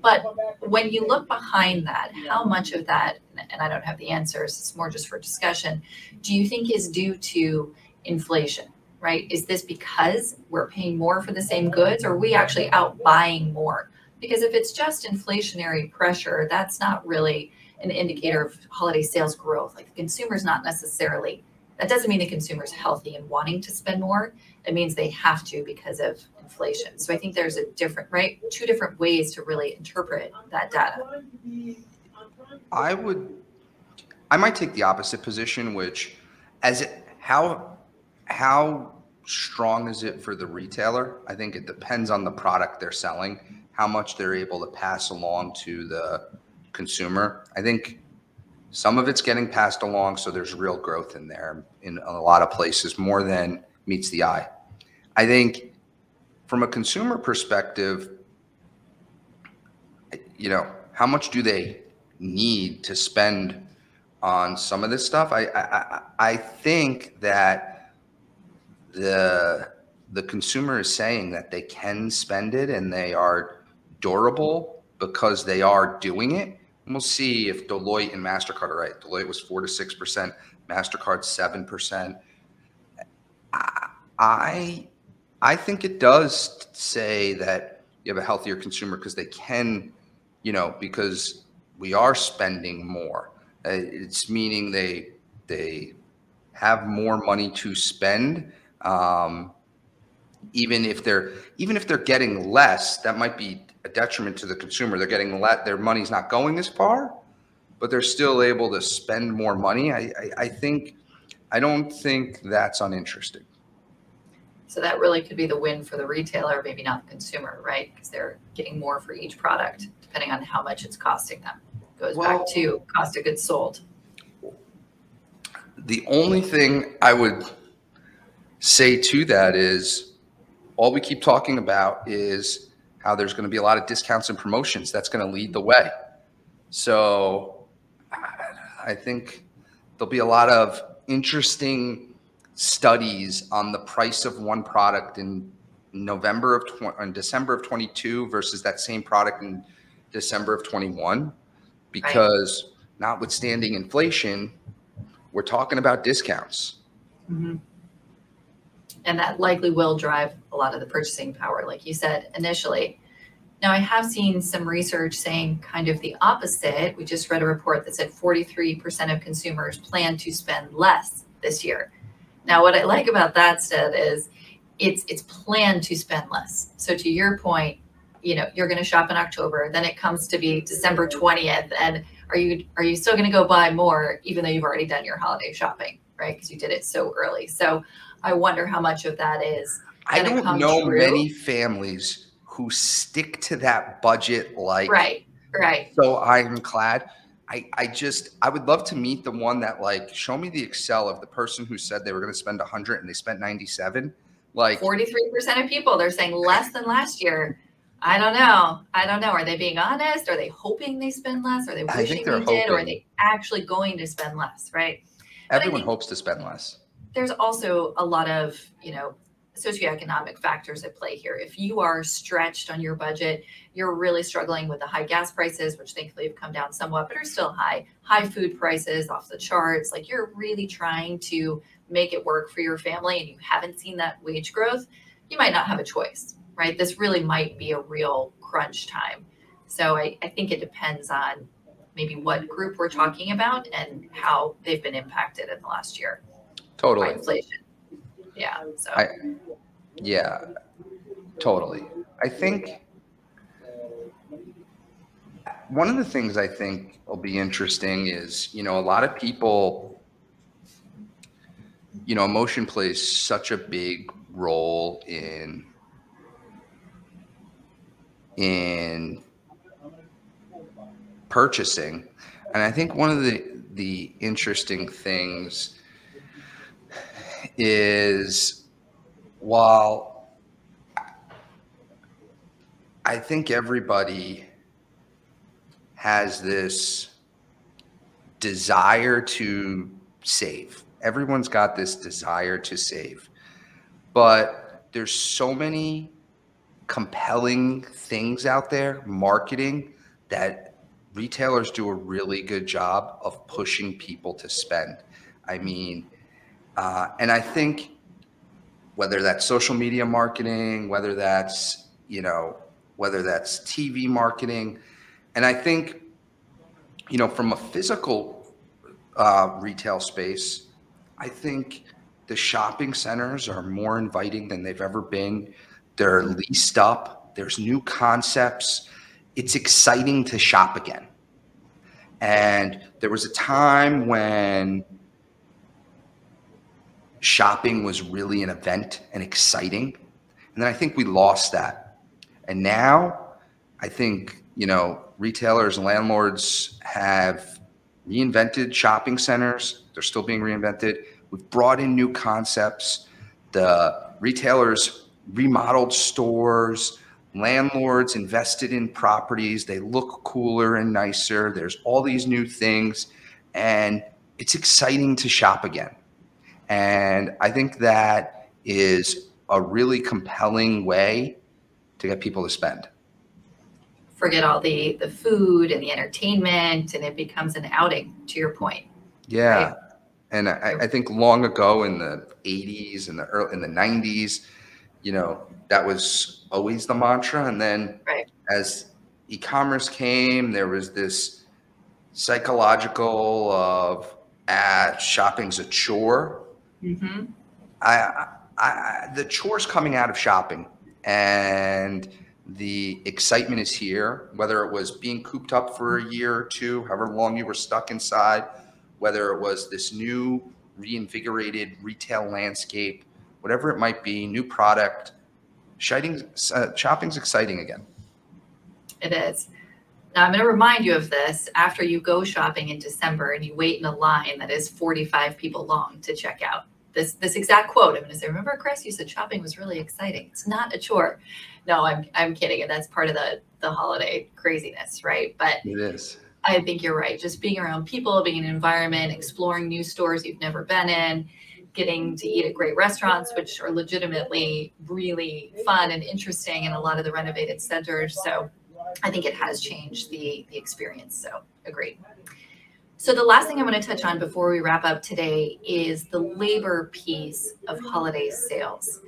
But 0.01 0.23
when 0.59 0.91
you 0.91 1.07
look 1.07 1.27
behind 1.27 1.87
that, 1.87 2.11
how 2.29 2.43
much 2.43 2.73
of 2.73 2.85
that, 2.87 3.17
and 3.49 3.61
I 3.61 3.67
don't 3.67 3.83
have 3.83 3.97
the 3.97 4.09
answers, 4.09 4.59
it's 4.59 4.75
more 4.75 4.89
just 4.89 5.07
for 5.07 5.17
discussion, 5.17 5.81
do 6.21 6.35
you 6.35 6.47
think 6.47 6.71
is 6.71 6.89
due 6.89 7.17
to 7.17 7.73
inflation? 8.05 8.67
right? 9.01 9.29
Is 9.31 9.45
this 9.47 9.63
because 9.63 10.35
we're 10.49 10.69
paying 10.69 10.97
more 10.97 11.21
for 11.21 11.33
the 11.33 11.41
same 11.41 11.71
goods 11.71 12.05
or 12.05 12.11
are 12.11 12.17
we 12.17 12.35
actually 12.35 12.69
out 12.71 13.01
buying 13.03 13.51
more? 13.51 13.90
Because 14.21 14.43
if 14.43 14.53
it's 14.53 14.71
just 14.71 15.05
inflationary 15.05 15.91
pressure, 15.91 16.47
that's 16.49 16.79
not 16.79 17.05
really 17.05 17.51
an 17.81 17.91
indicator 17.91 18.45
of 18.45 18.57
holiday 18.69 19.01
sales 19.01 19.35
growth. 19.35 19.75
Like 19.75 19.87
the 19.87 19.95
consumer's 19.95 20.45
not 20.45 20.63
necessarily, 20.63 21.43
that 21.79 21.89
doesn't 21.89 22.07
mean 22.07 22.19
the 22.19 22.27
consumer's 22.27 22.71
healthy 22.71 23.15
and 23.15 23.27
wanting 23.27 23.59
to 23.61 23.71
spend 23.71 23.99
more. 23.99 24.33
It 24.65 24.75
means 24.75 24.93
they 24.93 25.09
have 25.09 25.43
to 25.45 25.63
because 25.65 25.99
of 25.99 26.21
inflation. 26.39 26.99
So 26.99 27.13
I 27.13 27.17
think 27.17 27.33
there's 27.33 27.57
a 27.57 27.65
different, 27.71 28.09
right? 28.11 28.39
Two 28.51 28.67
different 28.67 28.99
ways 28.99 29.33
to 29.33 29.41
really 29.41 29.75
interpret 29.75 30.31
that 30.51 30.69
data. 30.69 31.23
I 32.71 32.93
would, 32.93 33.33
I 34.29 34.37
might 34.37 34.55
take 34.55 34.73
the 34.73 34.83
opposite 34.83 35.23
position, 35.23 35.73
which, 35.73 36.15
as 36.61 36.81
it, 36.81 37.07
how, 37.17 37.77
how 38.25 38.91
strong 39.25 39.87
is 39.87 40.03
it 40.03 40.21
for 40.21 40.35
the 40.35 40.45
retailer? 40.45 41.21
I 41.27 41.33
think 41.33 41.55
it 41.55 41.65
depends 41.65 42.11
on 42.11 42.23
the 42.23 42.31
product 42.31 42.79
they're 42.79 42.91
selling, 42.91 43.39
how 43.81 43.87
much 43.87 44.15
they're 44.15 44.35
able 44.35 44.59
to 44.59 44.67
pass 44.67 45.09
along 45.09 45.51
to 45.55 45.87
the 45.87 46.29
consumer. 46.71 47.45
I 47.57 47.63
think 47.63 47.99
some 48.69 48.99
of 48.99 49.07
it's 49.07 49.23
getting 49.23 49.47
passed 49.49 49.81
along, 49.81 50.17
so 50.17 50.29
there's 50.29 50.53
real 50.53 50.77
growth 50.77 51.15
in 51.15 51.27
there 51.27 51.65
in 51.81 51.97
a 52.05 52.21
lot 52.21 52.43
of 52.43 52.51
places, 52.51 52.99
more 52.99 53.23
than 53.23 53.63
meets 53.87 54.11
the 54.11 54.21
eye. 54.21 54.47
I 55.17 55.25
think 55.25 55.73
from 56.45 56.61
a 56.61 56.67
consumer 56.67 57.17
perspective, 57.17 58.19
you 60.37 60.49
know, 60.49 60.71
how 60.93 61.07
much 61.07 61.31
do 61.31 61.41
they 61.41 61.81
need 62.19 62.83
to 62.83 62.95
spend 62.95 63.65
on 64.21 64.57
some 64.57 64.83
of 64.83 64.91
this 64.91 65.03
stuff? 65.03 65.31
I 65.31 65.45
I, 65.45 66.01
I- 66.19 66.37
think 66.37 67.19
that 67.19 67.93
the 68.91 69.71
the 70.13 70.21
consumer 70.21 70.81
is 70.81 70.93
saying 70.93 71.31
that 71.31 71.49
they 71.49 71.63
can 71.63 72.11
spend 72.11 72.53
it 72.53 72.69
and 72.69 72.93
they 72.93 73.15
are 73.15 73.60
durable 74.01 74.83
because 74.99 75.45
they 75.45 75.61
are 75.61 75.97
doing 75.99 76.31
it. 76.35 76.57
And 76.85 76.95
we'll 76.95 77.01
see 77.01 77.47
if 77.47 77.67
Deloitte 77.67 78.13
and 78.13 78.23
Mastercard 78.23 78.69
are 78.69 78.77
right. 78.77 78.99
Deloitte 78.99 79.27
was 79.27 79.39
four 79.39 79.61
to 79.61 79.67
six 79.67 79.93
percent, 79.93 80.33
Mastercard 80.69 81.23
seven 81.23 81.65
percent. 81.65 82.17
I 84.19 84.87
I 85.41 85.55
think 85.55 85.83
it 85.83 85.99
does 85.99 86.67
say 86.73 87.33
that 87.33 87.81
you 88.03 88.13
have 88.13 88.21
a 88.21 88.25
healthier 88.25 88.55
consumer 88.55 88.97
because 88.97 89.15
they 89.15 89.25
can, 89.25 89.91
you 90.43 90.53
know, 90.53 90.75
because 90.79 91.45
we 91.77 91.93
are 91.93 92.15
spending 92.15 92.85
more. 92.85 93.31
Uh, 93.65 93.69
it's 93.71 94.29
meaning 94.29 94.71
they 94.71 95.09
they 95.47 95.93
have 96.53 96.87
more 96.87 97.17
money 97.17 97.49
to 97.51 97.75
spend. 97.75 98.51
Um, 98.81 99.51
even 100.53 100.85
if 100.85 101.03
they're 101.03 101.33
even 101.57 101.75
if 101.75 101.87
they're 101.87 101.97
getting 101.97 102.51
less, 102.51 102.97
that 102.97 103.17
might 103.17 103.37
be 103.37 103.65
a 103.83 103.89
detriment 103.89 104.37
to 104.37 104.45
the 104.45 104.55
consumer. 104.55 104.97
They're 104.97 105.07
getting 105.07 105.39
let 105.39 105.65
their 105.65 105.77
money's 105.77 106.11
not 106.11 106.29
going 106.29 106.59
as 106.59 106.67
far, 106.67 107.13
but 107.79 107.89
they're 107.89 108.01
still 108.01 108.41
able 108.41 108.71
to 108.71 108.81
spend 108.81 109.31
more 109.33 109.55
money. 109.55 109.91
I, 109.91 110.11
I, 110.19 110.29
I 110.37 110.47
think 110.47 110.95
I 111.51 111.59
don't 111.59 111.91
think 111.91 112.41
that's 112.43 112.81
uninteresting. 112.81 113.43
So 114.67 114.79
that 114.79 114.99
really 114.99 115.21
could 115.21 115.35
be 115.35 115.47
the 115.47 115.59
win 115.59 115.83
for 115.83 115.97
the 115.97 116.07
retailer, 116.07 116.61
maybe 116.63 116.81
not 116.81 117.03
the 117.03 117.09
consumer, 117.09 117.59
right? 117.61 117.93
Because 117.93 118.09
they're 118.09 118.37
getting 118.53 118.79
more 118.79 119.01
for 119.01 119.13
each 119.13 119.37
product, 119.37 119.89
depending 120.01 120.31
on 120.31 120.41
how 120.43 120.61
much 120.61 120.85
it's 120.85 120.95
costing 120.95 121.41
them. 121.41 121.59
Goes 121.99 122.15
Well- 122.15 122.39
back 122.39 122.47
to 122.53 122.81
cost 122.87 123.17
of 123.17 123.25
goods 123.25 123.43
sold. 123.43 123.81
The 125.77 126.05
only 126.07 126.41
thing 126.41 126.95
I 127.01 127.11
would 127.11 127.43
say 128.59 129.01
to 129.01 129.25
that 129.25 129.55
is 129.55 130.13
all 130.77 130.93
we 130.93 131.01
keep 131.01 131.21
talking 131.21 131.57
about 131.57 132.07
is 132.07 132.70
how 133.03 133.15
there's 133.15 133.33
going 133.33 133.43
to 133.43 133.49
be 133.49 133.57
a 133.57 133.63
lot 133.63 133.77
of 133.77 133.85
discounts 133.85 134.29
and 134.29 134.37
promotions. 134.37 134.91
That's 134.91 135.09
going 135.09 135.25
to 135.25 135.31
lead 135.31 135.53
the 135.53 135.61
way. 135.61 135.89
So 136.69 137.65
I- 138.85 138.95
think 138.95 139.45
there'll 139.97 140.09
be 140.09 140.19
a 140.19 140.25
lot 140.25 140.49
of 140.49 140.81
interesting 141.07 142.13
studies 142.55 143.47
on 143.51 143.71
the 143.71 143.79
price 143.79 144.25
of 144.25 144.39
one 144.39 144.63
product 144.63 145.17
in 145.17 145.51
November 145.93 146.55
of 146.55 146.65
tw- 146.67 146.99
in 146.99 147.11
December 147.13 147.53
of 147.53 147.63
22 147.63 148.27
versus 148.29 148.61
that 148.63 148.79
same 148.79 149.03
product 149.03 149.43
in 149.43 149.63
December 150.11 150.53
of 150.53 150.63
21 150.63 151.31
because 151.91 152.71
notwithstanding 152.99 153.73
inflation, 153.73 154.51
we're 155.31 155.41
talking 155.41 155.77
about 155.77 156.03
discounts. 156.03 156.77
Mm-hmm. 157.31 157.55
And 159.05 159.17
that 159.19 159.39
likely 159.39 159.71
will 159.71 159.97
drive 159.97 160.33
a 160.51 160.57
lot 160.57 160.73
of 160.73 160.79
the 160.79 160.85
purchasing 160.85 161.33
power, 161.33 161.63
like 161.65 161.85
you 161.85 161.93
said 161.93 162.29
initially. 162.35 162.99
Now, 163.61 163.71
I 163.71 163.77
have 163.77 164.05
seen 164.05 164.41
some 164.41 164.67
research 164.67 165.15
saying 165.15 165.59
kind 165.59 165.87
of 165.87 165.99
the 166.01 166.15
opposite. 166.21 166.97
We 166.97 167.05
just 167.05 167.29
read 167.29 167.43
a 167.43 167.45
report 167.45 167.85
that 167.85 167.95
said 167.95 168.11
43% 168.11 169.13
of 169.13 169.21
consumers 169.21 169.77
plan 169.77 170.17
to 170.17 170.31
spend 170.31 170.73
less 170.73 171.25
this 171.41 171.63
year. 171.63 171.91
Now, 172.45 172.63
what 172.63 172.75
I 172.75 172.83
like 172.83 173.07
about 173.07 173.35
that 173.35 173.61
stat 173.61 173.93
is 173.93 174.29
it's 174.79 175.05
it's 175.07 175.21
planned 175.23 175.83
to 175.83 175.95
spend 175.95 176.29
less. 176.31 176.71
So 176.77 176.95
to 176.97 177.09
your 177.09 177.37
point, 177.37 177.77
you 178.23 178.35
know, 178.35 178.47
you're 178.55 178.67
going 178.67 178.79
to 178.79 178.83
shop 178.83 179.11
in 179.11 179.17
October, 179.17 179.69
then 179.71 179.85
it 179.85 179.95
comes 179.95 180.27
to 180.29 180.39
be 180.39 180.61
December 180.61 181.07
20th 181.07 181.71
and 181.79 182.03
are 182.29 182.37
you 182.37 182.65
are 182.77 182.83
you 182.83 182.95
still 182.95 183.13
going 183.13 183.25
to 183.25 183.31
go 183.31 183.45
buy 183.45 183.69
more 183.71 184.19
even 184.23 184.43
though 184.43 184.49
you've 184.49 184.63
already 184.63 184.85
done 184.85 185.05
your 185.05 185.17
holiday 185.17 185.53
shopping, 185.53 185.99
right? 186.17 186.35
Because 186.35 186.49
you 186.49 186.57
did 186.57 186.71
it 186.71 186.83
so 186.83 187.13
early. 187.15 187.45
So 187.45 187.83
I 188.23 188.33
wonder 188.33 188.65
how 188.65 188.79
much 188.79 189.05
of 189.05 189.17
that 189.17 189.43
is 189.43 189.81
I 190.07 190.23
don't 190.23 190.59
know 190.59 190.85
true. 190.85 190.97
many 190.97 191.29
families 191.29 192.27
who 192.43 192.69
stick 192.69 193.39
to 193.41 193.55
that 193.57 194.01
budget 194.01 194.57
like 194.57 194.91
right, 194.91 195.25
right. 195.59 195.91
so 195.99 196.19
I'm 196.19 196.55
glad. 196.55 197.09
I, 197.49 197.65
I 197.77 197.87
just 197.87 198.29
I 198.41 198.49
would 198.49 198.65
love 198.65 198.83
to 198.85 198.95
meet 198.95 199.23
the 199.23 199.31
one 199.31 199.59
that 199.59 199.81
like 199.81 200.13
show 200.13 200.37
me 200.37 200.49
the 200.49 200.61
Excel 200.61 201.09
of 201.09 201.19
the 201.19 201.27
person 201.27 201.65
who 201.65 201.77
said 201.77 202.05
they 202.05 202.13
were 202.13 202.21
going 202.21 202.31
to 202.31 202.37
spend 202.37 202.59
100 202.59 203.01
and 203.01 203.09
they 203.09 203.13
spent 203.13 203.39
97. 203.39 204.13
Like 204.53 204.79
43% 204.79 205.63
of 205.63 205.69
people 205.69 205.97
they're 205.97 206.11
saying 206.11 206.33
less 206.33 206.71
than 206.71 206.85
last 206.85 207.21
year. 207.21 207.59
I 208.01 208.17
don't 208.17 208.33
know. 208.33 208.81
I 208.93 209.05
don't 209.05 209.21
know. 209.21 209.29
Are 209.29 209.45
they 209.45 209.57
being 209.57 209.77
honest? 209.77 210.27
Are 210.27 210.35
they 210.35 210.47
hoping 210.47 210.97
they 210.97 211.11
spend 211.11 211.43
less? 211.43 211.67
Are 211.67 211.75
they 211.75 211.83
wishing 211.83 212.25
they 212.25 212.43
did? 212.43 212.69
Or 212.69 212.79
are 212.79 212.85
they 212.85 213.05
actually 213.19 213.61
going 213.61 213.97
to 213.97 214.07
spend 214.07 214.37
less? 214.37 214.71
Right. 214.73 215.03
Everyone 215.51 215.81
think- 215.81 215.89
hopes 215.89 216.07
to 216.07 216.15
spend 216.15 216.43
less. 216.43 216.77
There's 217.13 217.31
also 217.31 217.93
a 217.97 218.05
lot 218.05 218.29
of 218.29 218.59
you 218.81 218.93
know 218.93 219.15
socioeconomic 219.55 220.39
factors 220.39 220.83
at 220.85 220.95
play 220.95 221.17
here. 221.17 221.35
If 221.35 221.59
you 221.59 221.81
are 221.81 222.03
stretched 222.03 222.71
on 222.71 222.79
your 222.79 222.95
budget 222.95 223.43
you're 223.73 223.93
really 223.93 224.23
struggling 224.23 224.67
with 224.67 224.79
the 224.79 224.87
high 224.87 225.03
gas 225.03 225.31
prices 225.31 225.77
which 225.77 225.91
thankfully 225.91 226.27
have 226.27 226.35
come 226.35 226.53
down 226.53 226.71
somewhat 226.71 227.09
but 227.09 227.17
are 227.17 227.25
still 227.25 227.51
high. 227.51 227.85
High 228.01 228.27
food 228.27 228.57
prices 228.57 229.09
off 229.09 229.27
the 229.27 229.37
charts. 229.37 229.91
Like 229.91 230.07
you're 230.07 230.31
really 230.35 230.67
trying 230.67 231.19
to 231.19 231.61
make 231.89 232.13
it 232.13 232.23
work 232.25 232.49
for 232.49 232.61
your 232.61 232.77
family 232.77 233.19
and 233.19 233.27
you 233.27 233.37
haven't 233.41 233.79
seen 233.79 233.97
that 233.97 234.23
wage 234.23 234.53
growth 234.53 234.87
you 235.29 235.37
might 235.37 235.53
not 235.53 235.67
have 235.67 235.79
a 235.79 235.83
choice 235.83 236.35
right? 236.55 236.77
This 236.77 236.99
really 236.99 237.23
might 237.23 237.57
be 237.57 237.71
a 237.71 237.79
real 237.79 238.33
crunch 238.39 238.87
time. 238.87 239.25
So 239.67 239.95
i, 239.95 240.17
I 240.21 240.27
think 240.27 240.51
it 240.51 240.59
depends 240.59 241.09
on 241.09 241.47
maybe 241.95 242.15
what 242.15 242.47
group 242.47 242.77
we're 242.77 242.89
talking 242.89 243.31
about 243.31 243.67
and 243.73 244.09
how 244.11 244.55
they've 244.63 244.83
been 244.83 244.95
impacted 244.95 245.49
in 245.49 245.61
the 245.61 245.67
last 245.67 245.99
year 245.99 246.21
Totally. 246.81 247.11
inflation. 247.11 247.59
Yeah, 248.35 248.63
so 248.75 248.91
I- 248.91 249.35
Yeah. 249.95 250.45
Totally. 251.39 251.85
I 252.23 252.29
think 252.29 252.81
one 255.69 255.89
of 255.89 255.95
the 255.97 256.03
things 256.05 256.37
I 256.37 256.47
think 256.47 256.99
will 257.05 257.17
be 257.17 257.37
interesting 257.37 258.07
is, 258.07 258.53
you 258.53 258.63
know, 258.63 258.79
a 258.79 258.81
lot 258.81 259.03
of 259.03 259.15
people 259.15 260.01
you 262.05 262.15
know, 262.15 262.25
emotion 262.25 262.65
plays 262.65 262.99
such 263.15 263.51
a 263.51 263.57
big 263.57 264.11
role 264.31 265.03
in 265.07 265.65
in 268.37 269.21
purchasing. 271.29 272.07
And 272.53 272.63
I 272.63 272.71
think 272.71 272.95
one 272.95 273.09
of 273.09 273.23
the 273.23 273.43
the 273.73 274.11
interesting 274.19 274.87
things 274.87 275.75
is 277.63 278.63
while 279.39 280.29
I 283.05 283.17
think 283.17 283.51
everybody 283.51 284.45
has 285.93 286.41
this 286.41 287.09
desire 288.39 289.21
to 289.21 289.91
save. 290.23 290.83
Everyone's 291.03 291.47
got 291.47 291.75
this 291.75 291.95
desire 291.95 292.57
to 292.57 292.75
save. 292.75 293.29
But 294.13 294.87
there's 294.91 295.11
so 295.11 295.53
many 295.53 296.11
compelling 296.87 297.83
things 297.83 298.47
out 298.47 298.71
there, 298.71 299.03
marketing, 299.05 299.93
that 300.29 300.77
retailers 301.13 301.69
do 301.69 301.89
a 301.89 301.93
really 301.93 302.41
good 302.41 302.65
job 302.65 303.19
of 303.23 303.45
pushing 303.45 303.97
people 303.99 304.33
to 304.33 304.49
spend. 304.49 304.97
I 305.47 305.59
mean, 305.59 306.07
uh, 306.77 307.09
and 307.19 307.31
I 307.31 307.39
think 307.39 307.91
whether 308.95 309.21
that's 309.21 309.45
social 309.45 309.75
media 309.75 310.05
marketing, 310.05 310.89
whether 310.89 311.15
that's, 311.15 311.87
you 312.07 312.21
know, 312.21 312.57
whether 312.97 313.21
that's 313.21 313.59
TV 313.61 314.07
marketing, 314.07 314.79
and 315.35 315.45
I 315.45 315.53
think, 315.53 316.01
you 317.09 317.17
know, 317.17 317.27
from 317.27 317.53
a 317.53 317.55
physical 317.55 318.53
uh, 319.15 319.57
retail 319.59 319.99
space, 319.99 320.67
I 321.17 321.27
think 321.27 321.85
the 322.27 322.35
shopping 322.35 322.93
centers 322.93 323.49
are 323.49 323.61
more 323.61 323.97
inviting 323.97 324.47
than 324.47 324.63
they've 324.63 324.81
ever 324.81 325.01
been. 325.01 325.53
They're 325.97 326.23
leased 326.23 326.77
up. 326.77 327.35
There's 327.35 327.59
new 327.59 327.81
concepts. 327.81 328.89
It's 329.35 329.55
exciting 329.55 330.23
to 330.25 330.39
shop 330.39 330.75
again. 330.75 331.07
And 332.21 332.81
there 332.99 333.09
was 333.09 333.25
a 333.25 333.33
time 333.33 334.07
when 334.07 334.85
shopping 337.21 337.83
was 337.83 338.01
really 338.01 338.43
an 338.43 338.49
event 338.49 339.01
and 339.13 339.23
exciting. 339.23 339.95
And 340.53 340.61
then 340.61 340.67
I 340.67 340.73
think 340.73 340.97
we 340.97 341.05
lost 341.05 341.53
that. 341.53 341.99
And 342.47 342.61
now 342.61 343.27
I 343.79 343.87
think, 343.87 344.43
you 344.57 344.67
know, 344.67 345.05
retailers 345.17 345.77
and 345.77 345.85
landlords 345.85 346.79
have 346.81 347.59
reinvented 348.09 348.73
shopping 348.73 349.17
centers. 349.17 349.83
They're 349.93 350.03
still 350.03 350.23
being 350.23 350.41
reinvented. 350.41 351.05
We've 351.29 351.49
brought 351.49 351.79
in 351.79 351.95
new 351.95 352.11
concepts. 352.11 353.07
The 353.53 354.11
retailers 354.19 355.05
remodeled 355.33 355.93
stores, 355.93 356.99
landlords 357.35 358.15
invested 358.15 358.73
in 358.73 358.89
properties. 358.89 359.65
They 359.65 359.79
look 359.79 360.23
cooler 360.23 360.75
and 360.75 360.91
nicer. 360.91 361.51
There's 361.51 361.77
all 361.83 362.01
these 362.01 362.27
new 362.27 362.45
things, 362.45 363.07
and 363.53 364.03
it's 364.39 364.55
exciting 364.55 365.15
to 365.17 365.29
shop 365.29 365.63
again. 365.63 365.95
And 366.71 367.35
I 367.41 367.51
think 367.51 367.79
that 367.79 368.47
is 368.63 369.27
a 369.49 369.61
really 369.61 369.99
compelling 369.99 370.85
way 370.85 371.35
to 371.99 372.07
get 372.07 372.21
people 372.21 372.43
to 372.43 372.49
spend. 372.49 372.87
Forget 374.15 374.45
all 374.45 374.61
the 374.61 374.95
the 375.01 375.09
food 375.09 375.71
and 375.71 375.83
the 375.83 375.91
entertainment, 375.91 376.93
and 376.93 377.03
it 377.03 377.17
becomes 377.17 377.57
an 377.57 377.65
outing. 377.73 378.15
To 378.27 378.39
your 378.39 378.55
point. 378.55 378.85
Yeah, 379.27 379.63
right? 379.63 379.75
and 380.31 380.47
I, 380.47 380.75
I, 380.79 380.87
think 380.87 381.09
long 381.09 381.43
ago 381.43 381.83
in 381.83 381.99
the 381.99 382.25
'80s 382.45 383.09
and 383.09 383.19
the 383.19 383.25
early, 383.25 383.53
in 383.53 383.61
the 383.61 383.67
'90s, 383.67 384.45
you 385.01 385.11
know, 385.11 385.41
that 385.67 385.85
was 385.85 386.45
always 386.51 386.85
the 386.85 386.93
mantra. 386.93 387.47
And 387.47 387.59
then 387.59 387.99
right. 388.07 388.31
as 388.49 388.91
e-commerce 389.27 389.89
came, 389.89 390.53
there 390.53 390.69
was 390.69 390.93
this 390.93 391.43
psychological 392.13 393.51
of 393.51 394.15
ah, 394.47 394.95
shopping's 394.97 395.59
a 395.59 395.65
chore. 395.65 396.40
Mm-hmm. 396.83 397.25
I, 397.81 398.27
I, 398.57 399.09
the 399.15 399.25
chore's 399.25 399.65
coming 399.65 399.95
out 399.95 400.09
of 400.09 400.17
shopping, 400.17 400.67
and 401.03 402.07
the 402.47 403.01
excitement 403.05 403.61
is 403.61 403.71
here. 403.71 404.29
Whether 404.35 404.63
it 404.65 404.71
was 404.71 404.91
being 404.91 405.23
cooped 405.23 405.53
up 405.53 405.77
for 405.77 405.97
a 405.97 406.11
year 406.11 406.35
or 406.35 406.43
two, 406.43 406.83
however 406.85 407.07
long 407.09 407.37
you 407.37 407.45
were 407.45 407.53
stuck 407.53 407.91
inside, 407.91 408.45
whether 408.99 409.31
it 409.31 409.41
was 409.41 409.69
this 409.69 409.93
new 409.93 410.43
reinvigorated 410.77 411.77
retail 411.81 412.29
landscape 412.29 413.05
whatever 413.41 413.69
it 413.69 413.77
might 413.77 414.03
be, 414.03 414.25
new 414.25 414.43
product. 414.43 415.11
Shopping, 415.77 416.23
uh, 416.53 416.73
shopping's 416.75 417.17
exciting 417.17 417.59
again. 417.59 417.85
It 419.01 419.13
is. 419.13 419.49
Now, 420.15 420.25
I'm 420.25 420.31
going 420.31 420.41
to 420.41 420.47
remind 420.47 420.83
you 420.83 420.93
of 420.93 421.09
this 421.09 421.49
after 421.55 421.83
you 421.83 422.01
go 422.01 422.23
shopping 422.23 422.69
in 422.69 422.79
December 422.79 423.31
and 423.31 423.45
you 423.45 423.55
wait 423.55 423.79
in 423.79 423.85
a 423.85 423.95
line 423.95 424.39
that 424.39 424.51
is 424.51 424.67
45 424.67 425.37
people 425.37 425.65
long 425.65 425.99
to 426.01 426.15
check 426.15 426.41
out. 426.41 426.65
This 426.93 427.13
this 427.13 427.35
exact 427.35 427.69
quote. 427.69 427.95
I'm 427.95 428.01
going 428.01 428.11
to 428.11 428.17
say, 428.17 428.27
remember, 428.27 428.57
Chris, 428.59 428.83
you 428.83 428.91
said 428.91 429.09
shopping 429.09 429.41
was 429.41 429.57
really 429.57 429.79
exciting. 429.79 430.27
It's 430.29 430.45
not 430.45 430.75
a 430.75 430.77
chore. 430.77 431.19
No, 431.65 431.85
I'm 431.85 432.05
I'm 432.15 432.33
kidding, 432.33 432.61
and 432.61 432.69
that's 432.69 432.87
part 432.87 433.07
of 433.07 433.15
the 433.15 433.41
the 433.61 433.71
holiday 433.71 434.27
craziness, 434.35 435.05
right? 435.05 435.33
But 435.37 435.59
it 435.63 435.79
is. 435.79 436.17
I 436.43 436.59
think 436.61 436.83
you're 436.83 436.97
right. 436.97 437.17
Just 437.17 437.39
being 437.39 437.59
around 437.59 437.85
people, 437.85 438.21
being 438.23 438.37
in 438.37 438.45
an 438.45 438.49
environment, 438.49 439.13
exploring 439.13 439.69
new 439.69 439.83
stores 439.83 440.25
you've 440.25 440.41
never 440.41 440.63
been 440.63 440.89
in, 440.89 441.29
getting 441.73 442.17
to 442.17 442.27
eat 442.27 442.45
at 442.45 442.53
great 442.53 442.75
restaurants, 442.75 443.31
which 443.35 443.61
are 443.61 443.71
legitimately 443.71 444.73
really 444.87 445.53
fun 445.63 445.91
and 445.91 446.03
interesting 446.03 446.65
in 446.65 446.73
a 446.73 446.79
lot 446.79 446.97
of 446.97 447.05
the 447.05 447.11
renovated 447.11 447.61
centers. 447.61 448.21
So 448.23 448.49
I 449.03 449.09
think 449.09 449.25
it 449.25 449.33
has 449.35 449.61
changed 449.61 450.09
the, 450.11 450.45
the 450.49 450.57
experience. 450.57 451.15
So 451.15 451.41
agreed. 451.65 451.99
So 452.97 453.13
the 453.13 453.23
last 453.23 453.47
thing 453.47 453.59
I 453.59 453.63
want 453.63 453.75
to 453.75 453.81
touch 453.81 454.05
on 454.05 454.19
before 454.19 454.51
we 454.51 454.59
wrap 454.59 454.85
up 454.85 455.01
today 455.01 455.57
is 455.67 456.05
the 456.05 456.19
labor 456.19 456.89
piece 456.93 457.53
of 457.67 457.79
holiday 457.79 458.29
sales. 458.29 458.99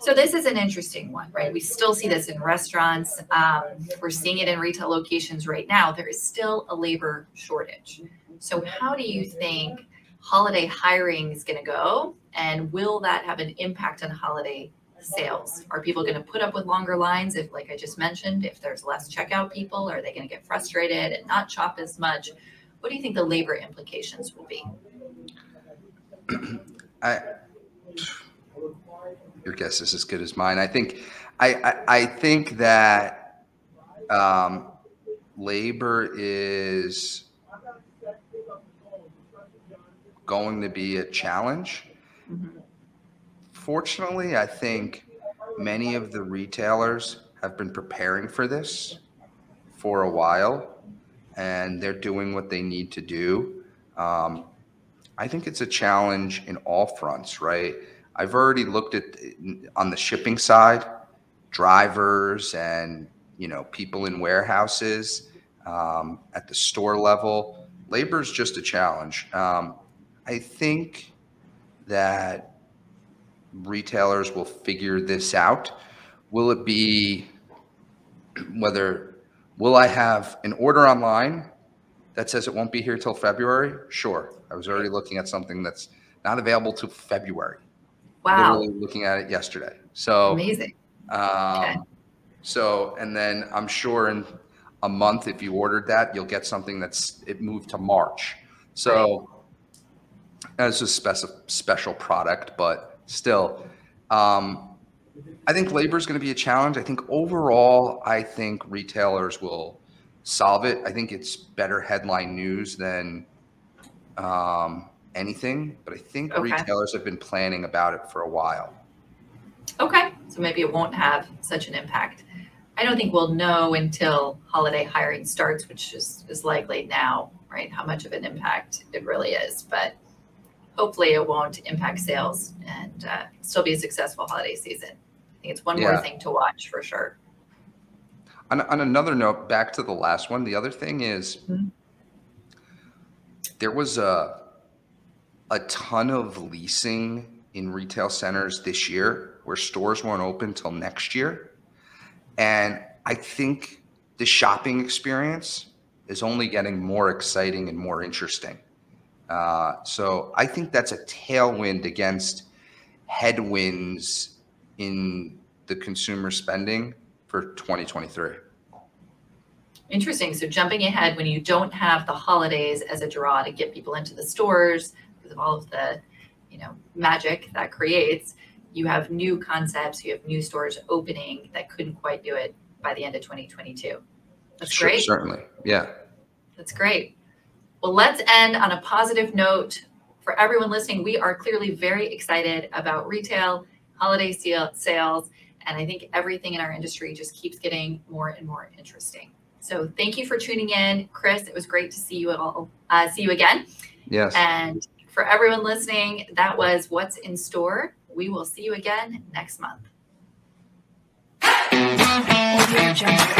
So 0.00 0.14
this 0.14 0.34
is 0.34 0.46
an 0.46 0.56
interesting 0.56 1.12
one, 1.12 1.30
right? 1.32 1.52
We 1.52 1.60
still 1.60 1.94
see 1.94 2.08
this 2.08 2.28
in 2.28 2.42
restaurants. 2.42 3.22
Um, 3.30 3.64
we're 4.00 4.10
seeing 4.10 4.38
it 4.38 4.48
in 4.48 4.58
retail 4.58 4.88
locations 4.88 5.46
right 5.46 5.66
now. 5.68 5.92
There 5.92 6.08
is 6.08 6.22
still 6.22 6.66
a 6.68 6.74
labor 6.74 7.28
shortage. 7.34 8.02
So 8.38 8.64
how 8.64 8.94
do 8.94 9.02
you 9.02 9.24
think 9.24 9.80
holiday 10.20 10.66
hiring 10.66 11.32
is 11.32 11.44
going 11.44 11.58
to 11.58 11.64
go? 11.64 12.14
And 12.34 12.72
will 12.72 13.00
that 13.00 13.24
have 13.24 13.40
an 13.40 13.54
impact 13.58 14.02
on 14.02 14.10
holiday 14.10 14.70
sales? 15.04 15.64
Are 15.70 15.80
people 15.80 16.02
going 16.02 16.14
to 16.14 16.22
put 16.22 16.42
up 16.42 16.54
with 16.54 16.66
longer 16.66 16.96
lines 16.96 17.36
if, 17.36 17.52
like 17.52 17.70
I 17.70 17.76
just 17.76 17.98
mentioned, 17.98 18.44
if 18.44 18.60
there's 18.60 18.84
less 18.84 19.12
checkout 19.12 19.52
people? 19.52 19.90
Are 19.90 20.02
they 20.02 20.12
going 20.12 20.22
to 20.22 20.28
get 20.28 20.44
frustrated 20.46 21.12
and 21.12 21.26
not 21.26 21.50
shop 21.50 21.78
as 21.78 21.98
much? 21.98 22.30
What 22.80 22.90
do 22.90 22.96
you 22.96 23.02
think 23.02 23.14
the 23.14 23.24
labor 23.24 23.54
implications 23.54 24.34
will 24.34 24.46
be? 24.46 24.64
I, 27.02 27.20
your 29.44 29.54
guess 29.54 29.80
is 29.80 29.94
as 29.94 30.04
good 30.04 30.20
as 30.20 30.36
mine. 30.36 30.58
I 30.58 30.66
think, 30.66 30.98
I, 31.38 31.54
I, 31.54 31.74
I 31.88 32.06
think 32.06 32.58
that 32.58 33.44
um, 34.10 34.66
labor 35.36 36.10
is 36.16 37.24
going 40.26 40.60
to 40.62 40.68
be 40.68 40.98
a 40.98 41.04
challenge. 41.04 41.86
Mm-hmm. 42.30 42.59
Fortunately, 43.70 44.36
I 44.36 44.46
think 44.46 45.06
many 45.56 45.94
of 45.94 46.10
the 46.10 46.20
retailers 46.20 47.20
have 47.40 47.56
been 47.56 47.72
preparing 47.72 48.26
for 48.26 48.48
this 48.48 48.98
for 49.76 50.02
a 50.02 50.10
while 50.10 50.82
and 51.36 51.80
they're 51.80 51.92
doing 51.92 52.34
what 52.34 52.50
they 52.50 52.62
need 52.62 52.90
to 52.90 53.00
do. 53.00 53.62
Um, 53.96 54.46
I 55.18 55.28
think 55.28 55.46
it's 55.46 55.60
a 55.60 55.66
challenge 55.66 56.42
in 56.48 56.56
all 56.64 56.84
fronts, 56.84 57.40
right? 57.40 57.76
I've 58.16 58.34
already 58.34 58.64
looked 58.64 58.96
at 58.96 59.04
on 59.76 59.88
the 59.88 59.96
shipping 59.96 60.36
side, 60.36 60.84
drivers 61.52 62.54
and 62.54 63.06
you 63.38 63.46
know 63.46 63.62
people 63.70 64.06
in 64.06 64.18
warehouses 64.18 65.30
um, 65.64 66.18
at 66.34 66.48
the 66.48 66.56
store 66.56 66.98
level. 66.98 67.68
Labor 67.88 68.20
is 68.20 68.32
just 68.32 68.56
a 68.56 68.62
challenge. 68.62 69.28
Um, 69.32 69.76
I 70.26 70.40
think 70.40 71.12
that 71.86 72.50
retailers 73.52 74.32
will 74.32 74.44
figure 74.44 75.00
this 75.00 75.34
out. 75.34 75.72
Will 76.30 76.50
it 76.50 76.64
be 76.64 77.28
whether 78.58 79.16
will 79.58 79.76
I 79.76 79.86
have 79.86 80.38
an 80.44 80.52
order 80.54 80.88
online 80.88 81.50
that 82.14 82.30
says 82.30 82.46
it 82.48 82.54
won't 82.54 82.72
be 82.72 82.80
here 82.80 82.96
till 82.96 83.14
February? 83.14 83.74
Sure. 83.88 84.34
I 84.50 84.54
was 84.54 84.68
already 84.68 84.88
looking 84.88 85.18
at 85.18 85.28
something 85.28 85.62
that's 85.62 85.88
not 86.24 86.38
available 86.38 86.72
till 86.72 86.88
February. 86.88 87.58
Wow. 88.24 88.58
Literally 88.58 88.78
looking 88.78 89.04
at 89.04 89.18
it 89.18 89.30
yesterday. 89.30 89.76
So 89.92 90.32
amazing. 90.32 90.74
Um, 91.10 91.20
okay. 91.60 91.76
So, 92.42 92.96
and 92.98 93.14
then 93.14 93.48
I'm 93.52 93.68
sure 93.68 94.08
in 94.08 94.24
a 94.82 94.88
month, 94.88 95.28
if 95.28 95.42
you 95.42 95.52
ordered 95.54 95.86
that, 95.88 96.14
you'll 96.14 96.24
get 96.24 96.46
something 96.46 96.80
that's 96.80 97.22
it 97.26 97.40
moved 97.42 97.70
to 97.70 97.78
March. 97.78 98.36
So. 98.74 99.18
Right 99.18 99.36
as 100.58 100.82
a 100.82 100.86
special 100.86 101.30
special 101.46 101.94
product, 101.94 102.52
but 102.56 102.89
still, 103.10 103.66
um, 104.10 104.76
I 105.46 105.52
think 105.52 105.72
labor 105.72 105.96
is 105.96 106.06
going 106.06 106.18
to 106.18 106.24
be 106.24 106.30
a 106.30 106.34
challenge. 106.34 106.76
I 106.78 106.82
think 106.82 107.00
overall, 107.08 108.02
I 108.06 108.22
think 108.22 108.62
retailers 108.68 109.42
will 109.42 109.80
solve 110.22 110.64
it. 110.64 110.78
I 110.86 110.92
think 110.92 111.10
it's 111.10 111.36
better 111.36 111.80
headline 111.80 112.36
news 112.36 112.76
than 112.76 113.26
um, 114.16 114.90
anything, 115.14 115.76
but 115.84 115.94
I 115.94 115.96
think 115.96 116.32
Okay. 116.32 116.42
retailers 116.42 116.92
have 116.92 117.04
been 117.04 117.16
planning 117.16 117.64
about 117.64 117.94
it 117.94 118.10
for 118.12 118.22
a 118.22 118.28
while. 118.28 118.72
Okay, 119.80 120.12
so 120.28 120.40
maybe 120.40 120.60
it 120.60 120.72
won't 120.72 120.94
have 120.94 121.28
such 121.40 121.68
an 121.68 121.74
impact. 121.74 122.24
I 122.76 122.84
don't 122.84 122.96
think 122.96 123.12
we'll 123.12 123.34
know 123.34 123.74
until 123.74 124.38
holiday 124.46 124.84
hiring 124.84 125.24
starts, 125.24 125.68
which 125.68 125.94
is, 125.94 126.24
is 126.28 126.44
likely 126.44 126.86
now, 126.86 127.32
right? 127.50 127.72
How 127.72 127.84
much 127.84 128.04
of 128.04 128.12
an 128.12 128.24
impact 128.24 128.84
it 128.92 129.04
really 129.04 129.30
is, 129.30 129.62
but 129.62 129.94
hopefully 130.80 131.12
it 131.12 131.26
won't 131.26 131.60
impact 131.66 131.98
sales 131.98 132.54
and 132.66 133.04
uh, 133.04 133.24
still 133.42 133.62
be 133.62 133.74
a 133.74 133.78
successful 133.78 134.26
holiday 134.26 134.54
season. 134.54 134.90
I 134.90 135.36
think 135.42 135.52
it's 135.52 135.64
one 135.64 135.78
more 135.78 135.98
thing 135.98 136.18
to 136.20 136.30
watch 136.30 136.70
for 136.70 136.82
sure. 136.82 137.18
On, 138.50 138.62
on 138.62 138.80
another 138.80 139.14
note, 139.14 139.48
back 139.48 139.72
to 139.74 139.82
the 139.82 139.92
last 139.92 140.30
one, 140.30 140.42
the 140.42 140.54
other 140.54 140.70
thing 140.70 141.02
is 141.02 141.38
Mhm. 141.48 141.70
there 143.58 143.70
was 143.70 143.98
a 143.98 144.38
a 145.52 145.58
ton 145.60 146.10
of 146.10 146.38
leasing 146.52 147.42
in 147.54 147.72
retail 147.72 148.08
centers 148.08 148.62
this 148.62 148.88
year 148.88 149.40
where 149.44 149.56
stores 149.56 150.04
weren't 150.04 150.22
open 150.22 150.54
till 150.54 150.70
next 150.70 151.12
year. 151.12 151.50
And 152.38 152.80
I 153.04 153.14
think 153.14 153.82
the 154.18 154.24
shopping 154.26 154.78
experience 154.80 155.66
is 156.06 156.22
only 156.22 156.46
getting 156.46 156.78
more 156.78 157.10
exciting 157.10 157.68
and 157.68 157.76
more 157.76 158.04
interesting. 158.04 158.58
Uh, 159.30 159.82
so 159.84 160.32
I 160.34 160.44
think 160.44 160.72
that's 160.72 160.90
a 160.90 160.98
tailwind 161.04 161.84
against 161.84 162.48
headwinds 163.06 164.38
in 164.78 165.38
the 165.66 165.76
consumer 165.76 166.32
spending 166.32 166.94
for 167.28 167.54
2023. 167.54 168.30
Interesting. 169.88 170.34
So 170.34 170.48
jumping 170.48 170.82
ahead 170.82 171.16
when 171.16 171.26
you 171.26 171.40
don't 171.40 171.72
have 171.72 172.06
the 172.06 172.12
holidays 172.12 172.82
as 172.82 173.02
a 173.02 173.08
draw 173.08 173.42
to 173.42 173.52
get 173.52 173.72
people 173.72 173.94
into 173.94 174.14
the 174.14 174.22
stores 174.22 174.94
because 175.16 175.32
of 175.32 175.38
all 175.38 175.56
of 175.56 175.70
the, 175.70 176.00
you 176.50 176.58
know, 176.58 176.74
magic 176.96 177.50
that 177.54 177.70
creates, 177.70 178.34
you 178.72 178.86
have 178.86 179.10
new 179.10 179.38
concepts, 179.38 180.04
you 180.04 180.12
have 180.12 180.24
new 180.26 180.42
stores 180.42 180.78
opening 180.88 181.50
that 181.54 181.68
couldn't 181.70 181.94
quite 181.94 182.24
do 182.24 182.34
it 182.34 182.54
by 182.82 182.94
the 182.94 183.04
end 183.04 183.14
of 183.14 183.22
2022. 183.22 184.00
That's 184.58 184.72
Sure, 184.72 184.88
great. 184.88 185.02
Certainly. 185.02 185.40
Yeah. 185.64 185.86
That's 186.56 186.72
great. 186.72 187.16
Well, 187.82 187.94
let's 187.94 188.22
end 188.26 188.56
on 188.56 188.72
a 188.72 188.80
positive 188.82 189.34
note. 189.34 189.84
For 190.20 190.38
everyone 190.38 190.70
listening, 190.70 191.02
we 191.02 191.16
are 191.16 191.34
clearly 191.34 191.70
very 191.70 192.12
excited 192.12 192.68
about 192.74 193.08
retail, 193.08 193.66
holiday 193.94 194.32
sales, 194.32 195.30
and 195.66 195.78
I 195.78 195.86
think 195.86 196.10
everything 196.12 196.52
in 196.54 196.60
our 196.60 196.72
industry 196.72 197.14
just 197.14 197.34
keeps 197.34 197.58
getting 197.58 198.02
more 198.08 198.28
and 198.28 198.46
more 198.46 198.70
interesting. 198.76 199.30
So 199.60 199.90
thank 199.96 200.18
you 200.18 200.26
for 200.26 200.36
tuning 200.36 200.68
in, 200.70 201.08
Chris. 201.12 201.48
It 201.48 201.54
was 201.54 201.64
great 201.64 201.90
to 201.92 201.98
see 201.98 202.18
you 202.18 202.30
all. 202.32 202.68
Uh, 202.90 203.08
see 203.08 203.22
you 203.22 203.30
again. 203.30 203.66
Yes. 204.08 204.34
And 204.36 204.86
for 205.08 205.26
everyone 205.26 205.64
listening, 205.64 206.26
that 206.34 206.56
was 206.56 206.90
what's 206.90 207.16
in 207.18 207.36
store. 207.36 207.94
We 208.14 208.28
will 208.28 208.44
see 208.44 208.62
you 208.62 208.74
again 208.74 209.24
next 209.32 209.58
month. 209.58 209.80
Audio 211.42 212.92
Jungle. 212.92 213.30